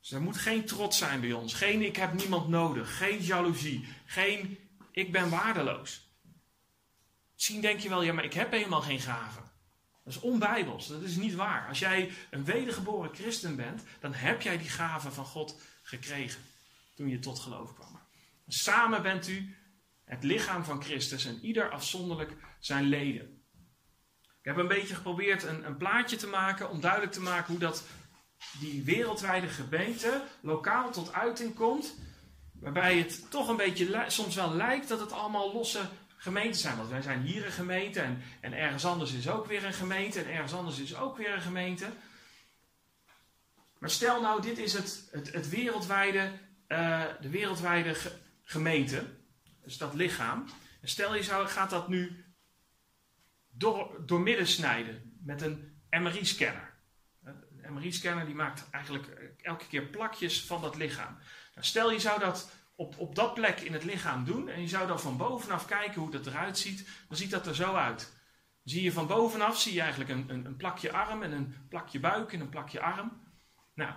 Dus 0.00 0.12
er 0.12 0.20
moet 0.20 0.36
geen 0.36 0.64
trots 0.64 0.98
zijn 0.98 1.20
bij 1.20 1.32
ons. 1.32 1.54
Geen 1.54 1.82
ik 1.82 1.96
heb 1.96 2.12
niemand 2.12 2.48
nodig. 2.48 2.96
Geen 2.96 3.18
jaloezie. 3.18 3.88
Geen 4.06 4.58
ik 4.90 5.12
ben 5.12 5.30
waardeloos. 5.30 6.10
Misschien 7.34 7.60
denk 7.60 7.80
je 7.80 7.88
wel, 7.88 8.02
ja, 8.02 8.12
maar 8.12 8.24
ik 8.24 8.32
heb 8.32 8.50
helemaal 8.50 8.82
geen 8.82 9.00
gaven. 9.00 9.42
Dat 10.04 10.14
is 10.14 10.20
onbijbels. 10.20 10.86
Dat 10.86 11.02
is 11.02 11.16
niet 11.16 11.34
waar. 11.34 11.68
Als 11.68 11.78
jij 11.78 12.10
een 12.30 12.44
wedergeboren 12.44 13.14
christen 13.14 13.56
bent, 13.56 13.82
dan 14.00 14.14
heb 14.14 14.42
jij 14.42 14.58
die 14.58 14.68
gaven 14.68 15.12
van 15.12 15.24
God 15.24 15.60
gekregen. 15.82 16.42
Toen 16.94 17.08
je 17.08 17.18
tot 17.18 17.38
geloof 17.38 17.74
kwam. 17.74 18.00
Samen 18.48 19.02
bent 19.02 19.28
u 19.28 19.56
het 20.12 20.24
lichaam 20.24 20.64
van 20.64 20.82
Christus 20.82 21.24
en 21.24 21.38
ieder 21.42 21.70
afzonderlijk 21.70 22.32
zijn 22.58 22.84
leden. 22.84 23.42
Ik 24.22 24.48
heb 24.48 24.56
een 24.56 24.68
beetje 24.68 24.94
geprobeerd 24.94 25.42
een, 25.42 25.66
een, 25.66 25.76
plaatje 25.76 26.16
te 26.16 26.26
maken 26.26 26.70
om 26.70 26.80
duidelijk 26.80 27.12
te 27.12 27.20
maken 27.20 27.50
hoe 27.50 27.58
dat 27.58 27.84
die 28.60 28.84
wereldwijde 28.84 29.48
gemeente 29.48 30.22
lokaal 30.40 30.90
tot 30.90 31.12
uiting 31.12 31.54
komt. 31.54 31.94
Waarbij 32.52 32.98
het 32.98 33.30
toch 33.30 33.48
een 33.48 33.56
beetje 33.56 34.04
soms 34.06 34.34
wel 34.34 34.54
lijkt 34.54 34.88
dat 34.88 35.00
het 35.00 35.12
allemaal 35.12 35.52
losse 35.52 35.80
gemeenten 36.16 36.60
zijn. 36.60 36.76
Want 36.76 36.88
wij 36.88 37.02
zijn 37.02 37.22
hier 37.22 37.44
een 37.44 37.52
gemeente 37.52 38.00
en, 38.00 38.22
en 38.40 38.52
ergens 38.52 38.84
anders 38.84 39.12
is 39.12 39.28
ook 39.28 39.46
weer 39.46 39.64
een 39.64 39.72
gemeente 39.72 40.20
en 40.20 40.32
ergens 40.32 40.54
anders 40.54 40.78
is 40.78 40.96
ook 40.96 41.16
weer 41.16 41.34
een 41.34 41.40
gemeente. 41.40 41.86
Maar 43.78 43.90
stel 43.90 44.20
nou, 44.20 44.42
dit 44.42 44.58
is 44.58 44.72
het, 44.72 45.08
het, 45.10 45.32
het 45.32 45.48
wereldwijde, 45.48 46.32
uh, 46.68 47.04
de 47.20 47.28
wereldwijde 47.28 47.96
gemeente, 48.42 49.20
dus 49.62 49.78
dat 49.78 49.94
lichaam. 49.94 50.44
En 50.80 50.88
stel 50.88 51.14
je 51.14 51.22
zou, 51.22 51.46
gaat 51.46 51.70
dat 51.70 51.88
nu 51.88 52.24
door, 53.50 54.20
midden 54.20 54.46
snijden 54.46 55.18
met 55.24 55.42
een 55.42 55.80
MRI-scanner. 55.90 56.74
Een 57.22 57.74
MRI-scanner 57.74 58.26
die 58.26 58.34
maakt 58.34 58.70
eigenlijk 58.70 59.34
elke 59.42 59.66
keer 59.66 59.82
plakjes 59.82 60.44
van 60.44 60.60
dat 60.60 60.76
lichaam. 60.76 61.18
Nou, 61.54 61.66
stel 61.66 61.92
je 61.92 62.00
zou 62.00 62.20
dat 62.20 62.50
op, 62.74 62.98
op 62.98 63.14
dat 63.14 63.34
plek 63.34 63.60
in 63.60 63.72
het 63.72 63.84
lichaam 63.84 64.24
doen 64.24 64.48
en 64.48 64.60
je 64.60 64.68
zou 64.68 64.86
dan 64.86 65.00
van 65.00 65.16
bovenaf 65.16 65.66
kijken 65.66 66.00
hoe 66.00 66.10
dat 66.10 66.26
eruit 66.26 66.58
ziet, 66.58 66.88
dan 67.08 67.16
ziet 67.16 67.30
dat 67.30 67.46
er 67.46 67.54
zo 67.54 67.74
uit. 67.74 68.12
Zie 68.64 68.82
je 68.82 68.92
van 68.92 69.06
bovenaf 69.06 69.60
zie 69.60 69.74
je 69.74 69.80
eigenlijk 69.80 70.10
een, 70.10 70.24
een, 70.28 70.44
een 70.44 70.56
plakje 70.56 70.92
arm 70.92 71.22
en 71.22 71.32
een 71.32 71.54
plakje 71.68 72.00
buik 72.00 72.32
en 72.32 72.40
een 72.40 72.48
plakje 72.48 72.80
arm. 72.80 73.22
Nou, 73.74 73.92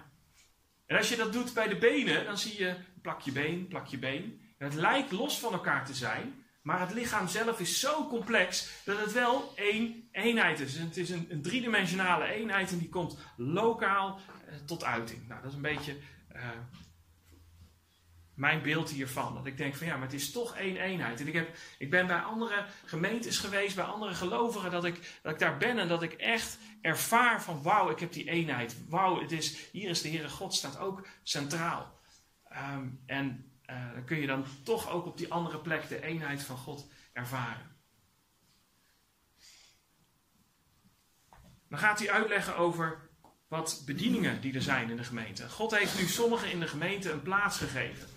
en 0.85 0.97
als 0.97 1.09
je 1.09 1.15
dat 1.15 1.33
doet 1.33 1.53
bij 1.53 1.67
de 1.67 1.77
benen, 1.77 2.25
dan 2.25 2.37
zie 2.37 2.59
je 2.59 2.75
plakje 3.01 3.31
been, 3.31 3.67
plakje 3.67 3.97
been. 3.97 4.44
Het 4.57 4.73
lijkt 4.73 5.11
los 5.11 5.39
van 5.39 5.53
elkaar 5.53 5.85
te 5.85 5.93
zijn, 5.93 6.45
maar 6.61 6.79
het 6.79 6.93
lichaam 6.93 7.27
zelf 7.27 7.59
is 7.59 7.79
zo 7.79 8.07
complex 8.07 8.69
dat 8.85 8.99
het 8.99 9.11
wel 9.11 9.53
één 9.55 10.09
eenheid 10.11 10.59
is. 10.59 10.77
Het 10.77 10.97
is 10.97 11.09
een, 11.09 11.27
een 11.29 11.41
driedimensionale 11.41 12.25
eenheid 12.25 12.71
en 12.71 12.77
die 12.77 12.89
komt 12.89 13.17
lokaal 13.37 14.19
eh, 14.47 14.55
tot 14.65 14.83
uiting. 14.83 15.27
Nou, 15.27 15.41
dat 15.41 15.49
is 15.49 15.55
een 15.55 15.61
beetje 15.61 15.97
uh, 16.35 16.49
mijn 18.35 18.61
beeld 18.61 18.89
hiervan. 18.89 19.33
Dat 19.33 19.45
ik 19.45 19.57
denk 19.57 19.75
van 19.75 19.87
ja, 19.87 19.93
maar 19.93 20.07
het 20.07 20.15
is 20.15 20.31
toch 20.31 20.55
één 20.55 20.77
eenheid. 20.77 21.19
En 21.19 21.27
ik, 21.27 21.33
heb, 21.33 21.55
ik 21.77 21.89
ben 21.89 22.07
bij 22.07 22.19
andere 22.19 22.65
gemeentes 22.85 23.37
geweest, 23.37 23.75
bij 23.75 23.85
andere 23.85 24.13
gelovigen, 24.13 24.71
dat 24.71 24.85
ik, 24.85 25.19
dat 25.21 25.33
ik 25.33 25.39
daar 25.39 25.57
ben 25.57 25.79
en 25.79 25.87
dat 25.87 26.03
ik 26.03 26.13
echt 26.13 26.57
ervaar 26.81 27.41
van 27.41 27.61
wauw, 27.61 27.89
ik 27.89 27.99
heb 27.99 28.11
die 28.11 28.29
eenheid. 28.29 28.75
Wauw, 28.89 29.21
het 29.21 29.31
is, 29.31 29.69
hier 29.71 29.89
is 29.89 30.01
de 30.01 30.09
Heere 30.09 30.29
God, 30.29 30.53
staat 30.53 30.79
ook 30.79 31.07
centraal. 31.23 31.99
Um, 32.73 33.01
en 33.05 33.54
uh, 33.69 33.93
dan 33.93 34.05
kun 34.05 34.17
je 34.17 34.27
dan 34.27 34.45
toch 34.63 34.89
ook 34.89 35.05
op 35.05 35.17
die 35.17 35.31
andere 35.31 35.59
plek 35.59 35.87
de 35.87 36.03
eenheid 36.03 36.43
van 36.43 36.57
God 36.57 36.87
ervaren. 37.13 37.75
Dan 41.69 41.79
gaat 41.79 41.99
hij 41.99 42.11
uitleggen 42.11 42.57
over 42.57 43.09
wat 43.47 43.83
bedieningen 43.85 44.41
die 44.41 44.53
er 44.53 44.61
zijn 44.61 44.89
in 44.89 44.97
de 44.97 45.03
gemeente. 45.03 45.49
God 45.49 45.77
heeft 45.77 45.99
nu 45.99 46.07
sommigen 46.07 46.51
in 46.51 46.59
de 46.59 46.67
gemeente 46.67 47.11
een 47.11 47.21
plaats 47.21 47.57
gegeven. 47.57 48.07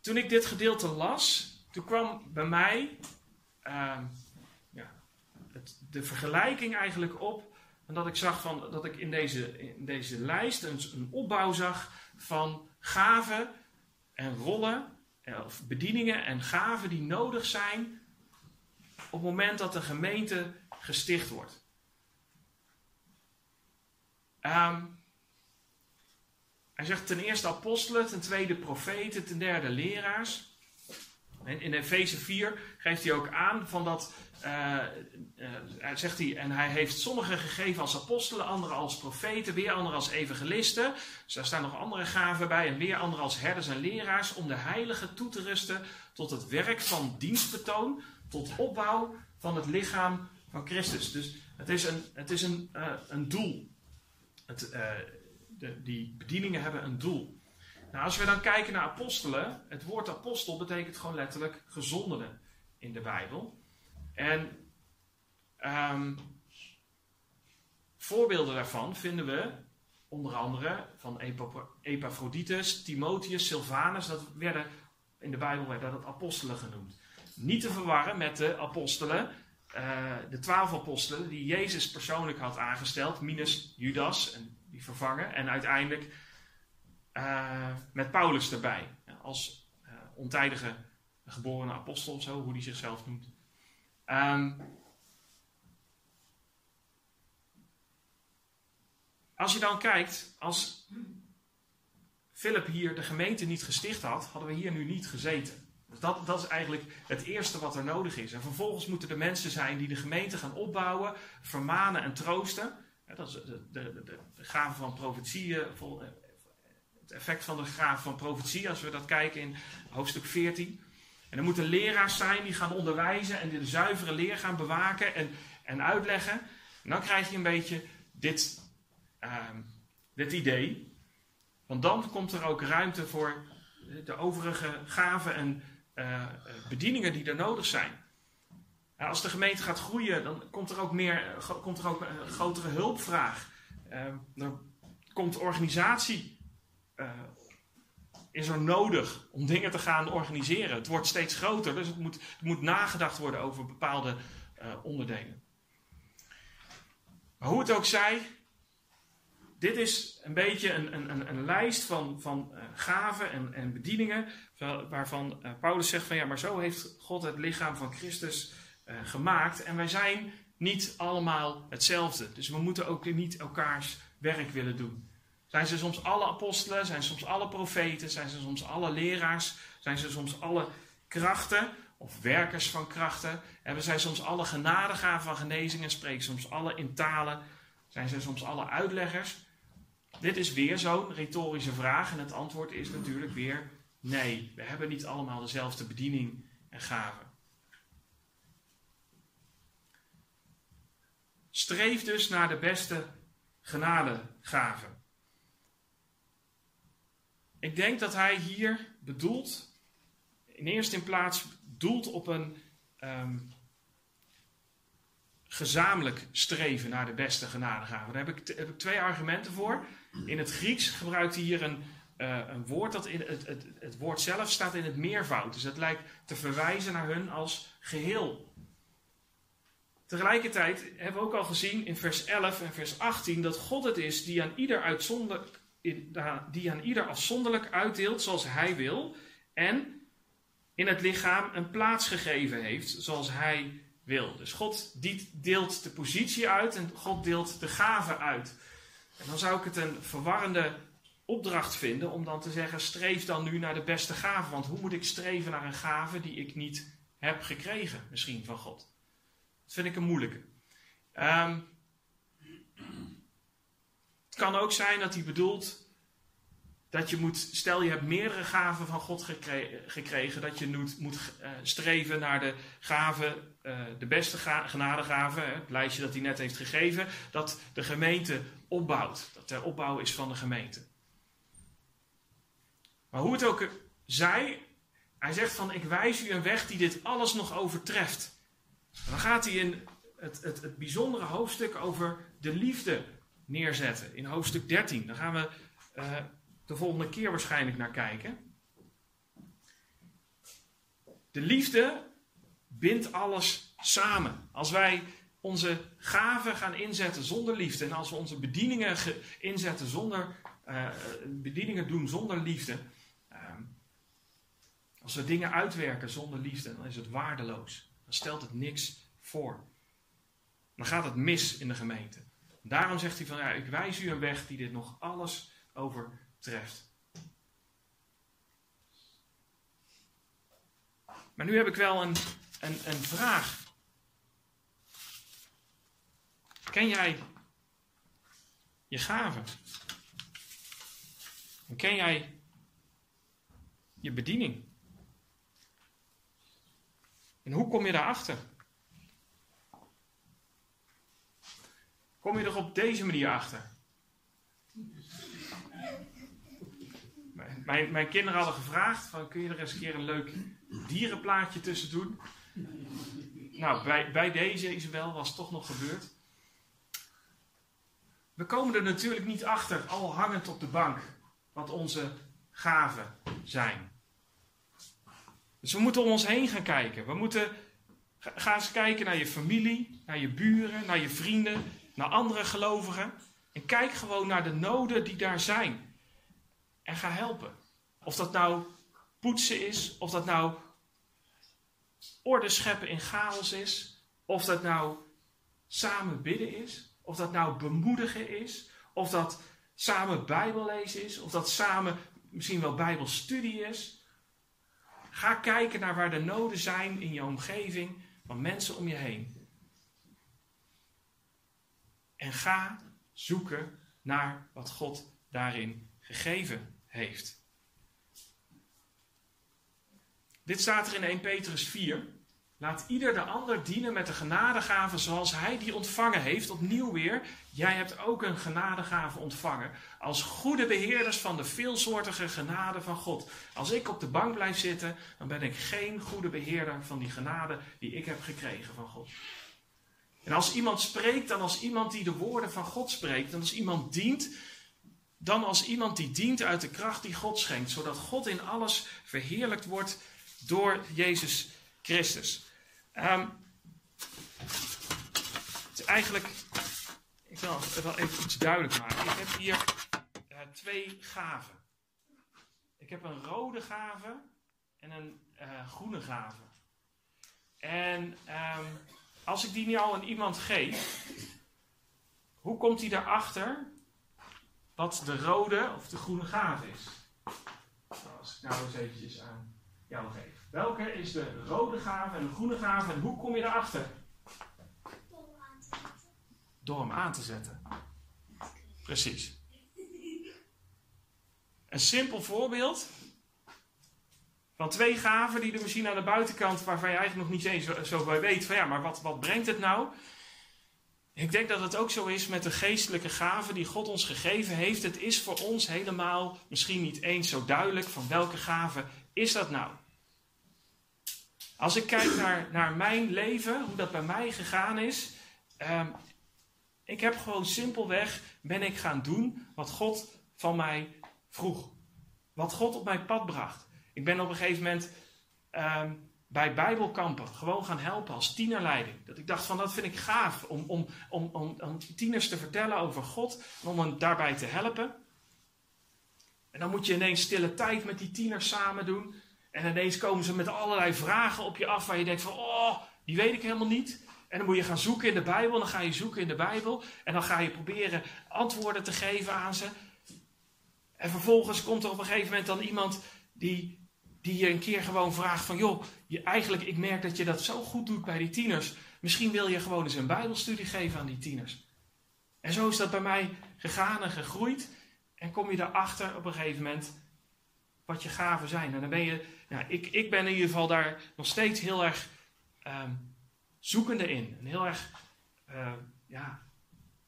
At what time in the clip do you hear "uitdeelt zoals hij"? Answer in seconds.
237.70-238.76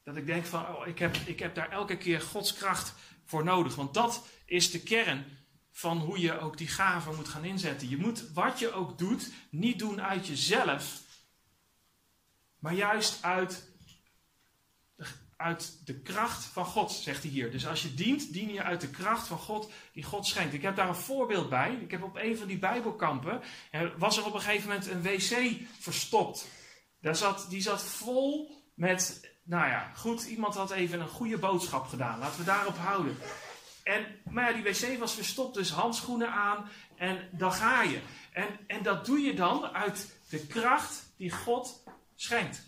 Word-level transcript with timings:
dat 0.02 0.16
ik 0.16 0.26
denk 0.26 0.44
van, 0.44 0.68
oh, 0.68 0.86
ik, 0.86 0.98
heb, 0.98 1.16
ik 1.16 1.38
heb 1.38 1.54
daar 1.54 1.70
elke 1.70 1.96
keer 1.96 2.20
Gods 2.20 2.54
kracht 2.54 2.94
voor 3.24 3.44
nodig. 3.44 3.74
Want 3.74 3.94
dat 3.94 4.26
is 4.44 4.70
de 4.70 4.80
kern 4.80 5.24
van 5.76 5.98
hoe 5.98 6.20
je 6.20 6.38
ook 6.38 6.58
die 6.58 6.68
gaven 6.68 7.14
moet 7.14 7.28
gaan 7.28 7.44
inzetten. 7.44 7.88
Je 7.88 7.96
moet 7.96 8.32
wat 8.32 8.58
je 8.58 8.72
ook 8.72 8.98
doet, 8.98 9.30
niet 9.50 9.78
doen 9.78 10.02
uit 10.02 10.26
jezelf, 10.26 11.02
maar 12.58 12.74
juist 12.74 13.22
uit 13.22 13.72
uit 15.36 15.80
de 15.84 16.00
kracht 16.00 16.44
van 16.44 16.64
God, 16.64 16.92
zegt 16.92 17.22
hij 17.22 17.32
hier. 17.32 17.50
Dus 17.50 17.66
als 17.66 17.82
je 17.82 17.94
dient, 17.94 18.32
dien 18.32 18.52
je 18.52 18.62
uit 18.62 18.80
de 18.80 18.88
kracht 18.88 19.26
van 19.26 19.38
God 19.38 19.70
die 19.92 20.02
God 20.02 20.26
schenkt. 20.26 20.54
Ik 20.54 20.62
heb 20.62 20.76
daar 20.76 20.88
een 20.88 20.94
voorbeeld 20.94 21.48
bij. 21.48 21.78
Ik 21.80 21.90
heb 21.90 22.02
op 22.02 22.16
een 22.16 22.36
van 22.38 22.46
die 22.46 22.58
Bijbelkampen, 22.58 23.42
was 23.98 24.16
er 24.16 24.26
op 24.26 24.34
een 24.34 24.40
gegeven 24.40 24.68
moment 24.68 24.86
een 24.86 25.02
wc 25.02 25.60
verstopt. 25.78 26.48
Daar 27.00 27.16
zat, 27.16 27.46
die 27.48 27.62
zat 27.62 27.82
vol 27.82 28.50
met, 28.74 29.30
nou 29.42 29.68
ja, 29.68 29.92
goed, 29.96 30.24
iemand 30.24 30.54
had 30.54 30.70
even 30.70 31.00
een 31.00 31.08
goede 31.08 31.38
boodschap 31.38 31.86
gedaan. 31.86 32.18
Laten 32.18 32.38
we 32.38 32.44
daarop 32.44 32.76
houden. 32.76 33.16
En, 33.84 34.06
maar 34.30 34.48
ja, 34.48 34.62
die 34.62 34.72
wc 34.72 34.98
was 34.98 35.14
verstopt, 35.14 35.54
dus 35.54 35.70
handschoenen 35.70 36.32
aan 36.32 36.68
en 36.96 37.28
dan 37.32 37.52
ga 37.52 37.82
je. 37.82 38.00
En, 38.32 38.48
en 38.66 38.82
dat 38.82 39.06
doe 39.06 39.20
je 39.20 39.34
dan 39.34 39.64
uit 39.64 40.18
de 40.28 40.46
kracht 40.46 41.12
die 41.16 41.30
God 41.30 41.84
schenkt. 42.14 42.62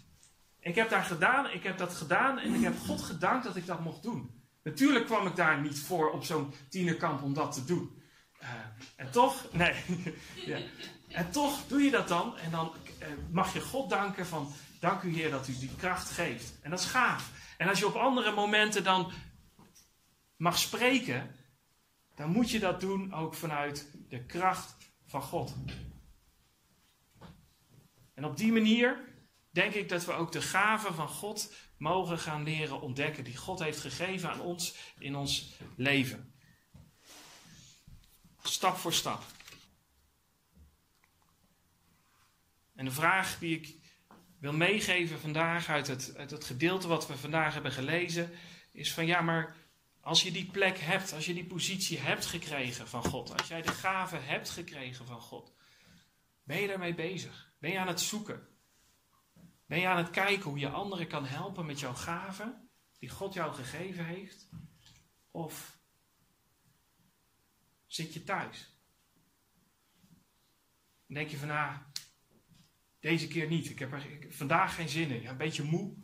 Ik 0.61 0.75
heb 0.75 0.91
daar 0.91 1.05
gedaan, 1.05 1.51
ik 1.51 1.63
heb 1.63 1.79
dat 1.79 1.95
gedaan 1.95 2.39
en 2.39 2.55
ik 2.55 2.63
heb 2.63 2.79
God 2.79 3.03
gedankt 3.03 3.45
dat 3.45 3.57
ik 3.57 3.67
dat 3.67 3.81
mocht 3.81 4.03
doen. 4.03 4.45
Natuurlijk 4.63 5.07
kwam 5.07 5.27
ik 5.27 5.37
daar 5.37 5.61
niet 5.61 5.79
voor 5.81 6.11
op 6.11 6.25
zo'n 6.25 6.55
tienerkamp 6.69 7.23
om 7.23 7.35
dat 7.35 7.53
te 7.53 7.65
doen. 7.65 8.03
Uh, 8.43 8.49
en 8.97 9.11
toch, 9.11 9.47
nee, 9.53 9.75
ja. 10.47 10.59
en 11.09 11.31
toch 11.31 11.67
doe 11.67 11.83
je 11.83 11.91
dat 11.91 12.09
dan 12.09 12.39
en 12.39 12.51
dan 12.51 12.73
uh, 13.01 13.07
mag 13.31 13.53
je 13.53 13.61
God 13.61 13.91
danken 13.91 14.27
van, 14.27 14.53
dank 14.81 15.03
u 15.03 15.15
Heer 15.15 15.31
dat 15.31 15.49
u 15.49 15.59
die 15.59 15.77
kracht 15.77 16.11
geeft. 16.11 16.59
En 16.63 16.71
dat 16.71 16.79
is 16.79 16.87
gaaf. 16.87 17.31
En 17.57 17.69
als 17.69 17.79
je 17.79 17.87
op 17.87 17.95
andere 17.95 18.33
momenten 18.33 18.85
dan 18.85 19.13
mag 20.37 20.59
spreken, 20.59 21.35
dan 22.15 22.31
moet 22.31 22.51
je 22.51 22.59
dat 22.59 22.81
doen 22.81 23.13
ook 23.13 23.35
vanuit 23.35 23.91
de 24.09 24.25
kracht 24.25 24.77
van 25.07 25.23
God. 25.23 25.55
En 28.15 28.25
op 28.25 28.37
die 28.37 28.53
manier 28.53 29.05
denk 29.51 29.75
ik 29.75 29.89
dat 29.89 30.05
we 30.05 30.13
ook 30.13 30.33
de 30.33 30.43
gaven 30.43 30.95
van 30.95 31.09
God 31.09 31.55
mogen 31.79 32.19
gaan 32.19 32.43
leren 32.43 32.81
ontdekken, 32.81 33.25
die 33.25 33.37
God 33.37 33.59
heeft 33.59 33.81
gegeven 33.81 34.31
aan 34.31 34.41
ons 34.41 34.77
in 34.99 35.17
ons 35.17 35.53
leven. 35.77 36.35
Stap 38.43 38.77
voor 38.77 38.93
stap. 38.93 39.23
En 42.75 42.85
de 42.85 42.91
vraag 42.91 43.39
die 43.39 43.57
ik 43.57 43.77
wil 44.39 44.53
meegeven 44.53 45.21
vandaag 45.21 45.69
uit 45.69 45.87
het, 45.87 46.15
uit 46.17 46.31
het 46.31 46.45
gedeelte 46.45 46.89
wat 46.89 47.07
we 47.07 47.17
vandaag 47.17 47.55
hebben 47.55 47.73
gelezen, 47.73 48.31
is 48.73 48.93
van 48.93 49.07
ja, 49.07 49.21
maar 49.21 49.57
als 50.07 50.23
je 50.23 50.33
die 50.33 50.51
plek 50.51 50.79
hebt, 50.79 51.13
als 51.13 51.27
je 51.27 51.35
die 51.35 51.47
positie 51.47 51.99
hebt 51.99 52.27
gekregen 52.27 52.89
van 52.89 53.05
God, 53.05 53.33
als 53.39 53.49
jij 53.49 53.63
de 53.63 53.73
gaven 53.73 54.25
hebt 54.25 54.51
gekregen 54.51 55.07
van 55.07 55.21
God, 55.21 55.55
ben 56.43 56.61
je 56.61 56.67
daarmee 56.67 56.95
bezig? 56.95 57.53
Ben 57.59 57.71
je 57.71 57.79
aan 57.79 57.87
het 57.87 58.01
zoeken? 58.01 58.49
Ben 59.67 59.79
je 59.79 59.87
aan 59.87 59.97
het 59.97 60.11
kijken 60.11 60.51
hoe 60.51 60.59
je 60.59 60.69
anderen 60.69 61.07
kan 61.07 61.25
helpen 61.27 61.67
met 61.67 61.81
jouw 61.81 61.95
gaven 61.95 62.71
die 62.99 63.09
God 63.09 63.35
jou 63.35 63.55
gegeven 63.55 64.07
heeft? 64.07 64.49
Of 65.31 65.79
zit 67.87 68.13
je 68.13 68.25
thuis? 68.25 68.77
Denk 71.07 71.29
je 71.29 71.37
van, 71.37 71.49
nou, 71.49 71.79
deze 73.01 73.29
keer 73.29 73.49
niet. 73.49 73.71
Ik 73.71 73.79
heb 73.79 73.93
er 73.93 74.27
vandaag 74.29 74.75
geen 74.75 74.89
zin 74.89 75.11
in. 75.11 75.23
Ja, 75.23 75.31
een 75.31 75.37
beetje 75.37 75.63
moe. 75.63 75.95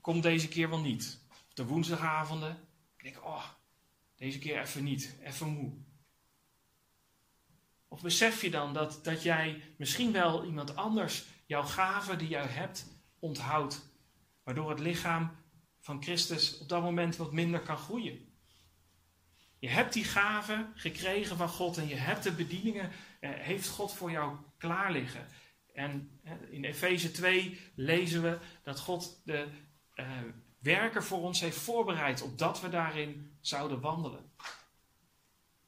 Kom 0.00 0.20
deze 0.20 0.48
keer 0.48 0.68
wel 0.68 0.80
niet. 0.80 1.19
Of 1.50 1.56
de 1.56 1.64
woensdagavonden. 1.64 2.68
Ik 2.96 3.02
denk, 3.02 3.24
oh, 3.24 3.44
deze 4.16 4.38
keer 4.38 4.60
even 4.60 4.84
niet. 4.84 5.16
Even 5.22 5.48
moe. 5.48 5.72
Of 7.88 8.02
besef 8.02 8.42
je 8.42 8.50
dan 8.50 8.74
dat, 8.74 9.04
dat 9.04 9.22
jij 9.22 9.62
misschien 9.76 10.12
wel 10.12 10.44
iemand 10.44 10.76
anders 10.76 11.24
jouw 11.46 11.62
gave 11.62 12.16
die 12.16 12.28
jij 12.28 12.46
hebt 12.46 12.86
onthoudt, 13.18 13.88
waardoor 14.42 14.70
het 14.70 14.80
lichaam 14.80 15.36
van 15.80 16.02
Christus 16.02 16.58
op 16.58 16.68
dat 16.68 16.82
moment 16.82 17.16
wat 17.16 17.32
minder 17.32 17.60
kan 17.60 17.76
groeien? 17.76 18.30
Je 19.58 19.68
hebt 19.68 19.92
die 19.92 20.04
gave 20.04 20.66
gekregen 20.74 21.36
van 21.36 21.48
God 21.48 21.76
en 21.76 21.88
je 21.88 21.94
hebt 21.94 22.22
de 22.22 22.32
bedieningen, 22.32 22.90
eh, 23.20 23.30
heeft 23.30 23.68
God 23.68 23.92
voor 23.92 24.10
jou 24.10 24.36
klaar 24.58 24.92
liggen. 24.92 25.26
En 25.72 26.20
eh, 26.22 26.32
in 26.50 26.64
Efeze 26.64 27.10
2 27.10 27.60
lezen 27.74 28.22
we 28.22 28.38
dat 28.62 28.80
God 28.80 29.20
de 29.24 29.46
eh, 29.94 30.06
werken 30.60 31.02
voor 31.02 31.20
ons 31.20 31.40
heeft 31.40 31.58
voorbereid, 31.58 32.22
opdat 32.22 32.60
we 32.60 32.68
daarin 32.68 33.36
zouden 33.40 33.80
wandelen. 33.80 34.32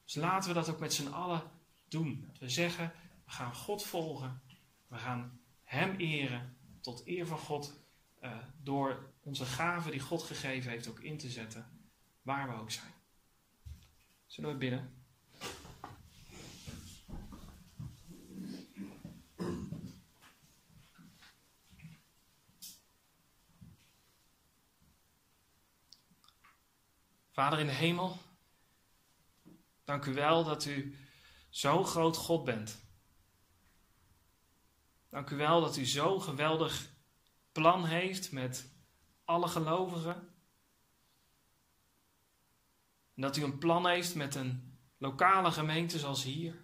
Dus 0.03 0.15
laten 0.15 0.49
we 0.49 0.55
dat 0.55 0.69
ook 0.69 0.79
met 0.79 0.93
z'n 0.93 1.07
allen 1.07 1.41
doen. 1.87 2.23
Dat 2.27 2.37
we 2.37 2.49
zeggen, 2.49 2.93
we 3.25 3.31
gaan 3.31 3.55
God 3.55 3.83
volgen. 3.83 4.41
We 4.87 4.97
gaan 4.97 5.39
Hem 5.63 5.95
eren 5.95 6.57
tot 6.81 7.07
eer 7.07 7.27
van 7.27 7.37
God. 7.37 7.81
Uh, 8.21 8.37
door 8.61 9.13
onze 9.23 9.45
gaven 9.45 9.91
die 9.91 9.99
God 9.99 10.23
gegeven 10.23 10.71
heeft 10.71 10.87
ook 10.87 10.99
in 10.99 11.17
te 11.17 11.29
zetten. 11.29 11.65
Waar 12.21 12.49
we 12.49 12.61
ook 12.61 12.71
zijn. 12.71 12.93
Zullen 14.25 14.51
we 14.51 14.57
bidden? 14.57 15.02
Vader 27.33 27.59
in 27.59 27.65
de 27.65 27.71
hemel, 27.71 28.17
dank 29.83 30.05
u 30.05 30.13
wel 30.13 30.43
dat 30.43 30.65
u 30.65 30.97
zo 31.49 31.83
groot 31.83 32.17
God 32.17 32.43
bent. 32.43 32.81
Dank 35.09 35.29
u 35.29 35.35
wel 35.35 35.61
dat 35.61 35.77
u 35.77 35.85
zo'n 35.85 36.21
geweldig 36.21 36.89
plan 37.51 37.85
heeft 37.85 38.31
met 38.31 38.71
alle 39.23 39.47
gelovigen. 39.47 40.15
En 43.15 43.21
dat 43.21 43.37
u 43.37 43.43
een 43.43 43.57
plan 43.57 43.87
heeft 43.87 44.15
met 44.15 44.35
een 44.35 44.77
lokale 44.97 45.51
gemeente 45.51 45.99
zoals 45.99 46.23
hier. 46.23 46.61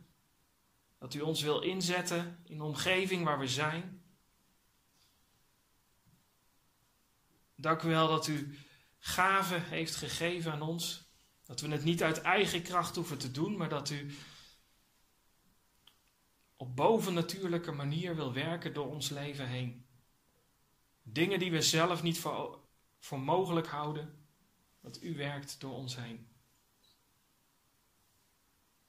Dat 0.98 1.14
u 1.14 1.22
ons 1.22 1.42
wil 1.42 1.62
inzetten 1.62 2.42
in 2.44 2.58
de 2.58 2.64
omgeving 2.64 3.24
waar 3.24 3.40
we 3.40 3.48
zijn. 3.48 4.04
Dank 7.56 7.82
u 7.82 7.88
wel 7.88 8.08
dat 8.08 8.28
u 8.28 8.58
gaven 9.00 9.64
heeft 9.64 9.96
gegeven 9.96 10.52
aan 10.52 10.62
ons. 10.62 11.08
Dat 11.46 11.62
we 11.62 11.68
het 11.68 11.84
niet 11.84 12.04
uit 12.04 12.22
eigen 12.22 12.62
kracht 12.62 12.96
hoeven 12.96 13.18
te 13.18 13.32
doen, 13.32 13.58
maar 13.58 13.70
dat 13.70 13.90
u 13.90 14.14
op 16.58 16.76
bovennatuurlijke 16.76 17.72
manier 17.72 18.16
wil 18.16 18.34
werken 18.34 18.74
door 18.74 18.88
ons 18.88 19.10
leven 19.10 19.48
heen. 19.48 19.86
Dingen 21.02 21.40
die 21.40 21.52
we 21.52 21.62
zelf 21.62 22.04
niet 22.04 22.20
voor, 22.20 22.60
voor 23.00 23.20
mogelijk 23.20 23.68
houden, 23.68 24.28
dat 24.82 25.02
u 25.02 25.16
werkt 25.16 25.60
door 25.60 25.74
ons 25.74 25.96
heen. 25.96 26.28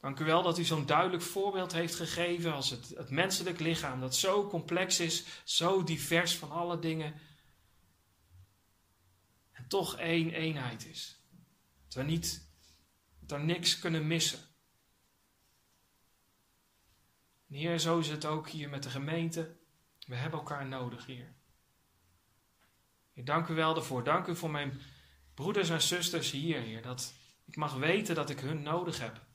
Dank 0.01 0.21
u 0.21 0.25
wel 0.25 0.43
dat 0.43 0.59
u 0.59 0.65
zo'n 0.65 0.87
duidelijk 0.87 1.23
voorbeeld 1.23 1.73
heeft 1.73 1.95
gegeven 1.95 2.55
als 2.55 2.71
het, 2.71 2.89
het 2.97 3.11
menselijk 3.11 3.61
lichaam, 3.61 4.01
dat 4.01 4.17
zo 4.17 4.47
complex 4.47 5.01
is, 5.01 5.25
zo 5.45 5.85
divers 5.85 6.37
van 6.37 6.51
alle 6.51 6.79
dingen. 6.79 7.15
Toch 9.71 9.97
één 9.97 10.31
eenheid 10.31 10.87
is. 10.87 11.23
Dat 11.85 11.95
we 11.95 12.03
niet, 12.03 12.51
dat 13.21 13.39
er 13.39 13.45
niks 13.45 13.79
kunnen 13.79 14.07
missen. 14.07 14.39
En 17.49 17.55
Heer, 17.55 17.79
zo 17.79 17.99
is 17.99 18.09
het 18.09 18.25
ook 18.25 18.49
hier 18.49 18.69
met 18.69 18.83
de 18.83 18.91
gemeente. 18.91 19.57
We 20.07 20.15
hebben 20.15 20.39
elkaar 20.39 20.67
nodig, 20.67 21.07
Heer. 21.07 21.35
Heer, 23.13 23.25
dank 23.25 23.49
u 23.49 23.55
wel 23.55 23.75
daarvoor. 23.75 24.05
Dank 24.05 24.27
u 24.27 24.37
voor 24.37 24.51
mijn 24.51 24.81
broeders 25.35 25.71
en 25.71 25.83
zusters 25.83 26.31
hier, 26.31 26.61
Heer. 26.61 26.83
Dat 26.83 27.15
ik 27.45 27.57
mag 27.57 27.75
weten 27.75 28.15
dat 28.15 28.31
ik 28.31 28.41
hun 28.41 28.63
nodig 28.63 28.99
heb. 28.99 29.27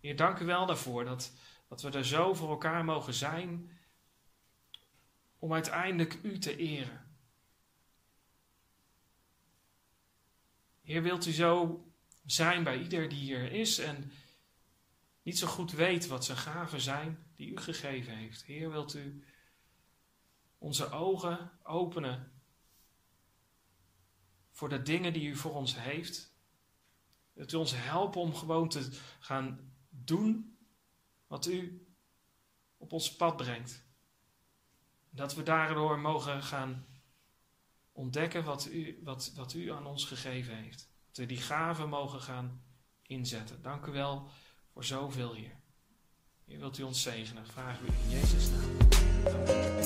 Heer, 0.00 0.16
dank 0.16 0.38
u 0.38 0.44
wel 0.44 0.66
daarvoor 0.66 1.04
dat, 1.04 1.32
dat 1.68 1.82
we 1.82 1.90
er 1.90 2.06
zo 2.06 2.34
voor 2.34 2.50
elkaar 2.50 2.84
mogen 2.84 3.14
zijn 3.14 3.80
om 5.42 5.52
uiteindelijk 5.52 6.18
u 6.22 6.38
te 6.38 6.56
eren. 6.56 7.14
Heer, 10.82 11.02
wilt 11.02 11.26
u 11.26 11.32
zo 11.32 11.84
zijn 12.26 12.64
bij 12.64 12.82
ieder 12.82 13.08
die 13.08 13.18
hier 13.18 13.52
is 13.52 13.78
en 13.78 14.12
niet 15.22 15.38
zo 15.38 15.46
goed 15.46 15.72
weet 15.72 16.06
wat 16.06 16.24
zijn 16.24 16.38
gaven 16.38 16.80
zijn 16.80 17.26
die 17.34 17.50
u 17.50 17.56
gegeven 17.56 18.16
heeft. 18.16 18.44
Heer, 18.44 18.70
wilt 18.70 18.94
u 18.94 19.24
onze 20.58 20.90
ogen 20.90 21.50
openen 21.62 22.32
voor 24.50 24.68
de 24.68 24.82
dingen 24.82 25.12
die 25.12 25.28
u 25.28 25.36
voor 25.36 25.54
ons 25.54 25.78
heeft. 25.78 26.34
Wilt 27.32 27.52
u 27.52 27.56
ons 27.56 27.72
helpen 27.74 28.20
om 28.20 28.34
gewoon 28.34 28.68
te 28.68 29.00
gaan 29.18 29.72
doen 29.88 30.58
wat 31.26 31.46
u 31.46 31.86
op 32.76 32.92
ons 32.92 33.16
pad 33.16 33.36
brengt. 33.36 33.81
Dat 35.14 35.34
we 35.34 35.42
daardoor 35.42 35.98
mogen 35.98 36.42
gaan 36.42 36.86
ontdekken 37.92 38.44
wat 38.44 38.68
u, 38.70 39.00
wat, 39.04 39.32
wat 39.36 39.54
u 39.54 39.72
aan 39.72 39.86
ons 39.86 40.04
gegeven 40.04 40.56
heeft. 40.56 40.90
Dat 41.06 41.16
we 41.16 41.26
die 41.26 41.40
gaven 41.40 41.88
mogen 41.88 42.20
gaan 42.20 42.62
inzetten. 43.02 43.62
Dank 43.62 43.86
u 43.86 43.92
wel 43.92 44.28
voor 44.72 44.84
zoveel, 44.84 45.34
Heer. 45.34 45.60
Heer, 46.44 46.58
wilt 46.58 46.78
u 46.78 46.82
ons 46.82 47.02
zegenen? 47.02 47.46
Vragen 47.46 47.86
we 47.86 47.92
in 47.92 48.10
Jezus' 48.10 48.50
naam. 48.50 48.76
Amen. 49.26 49.81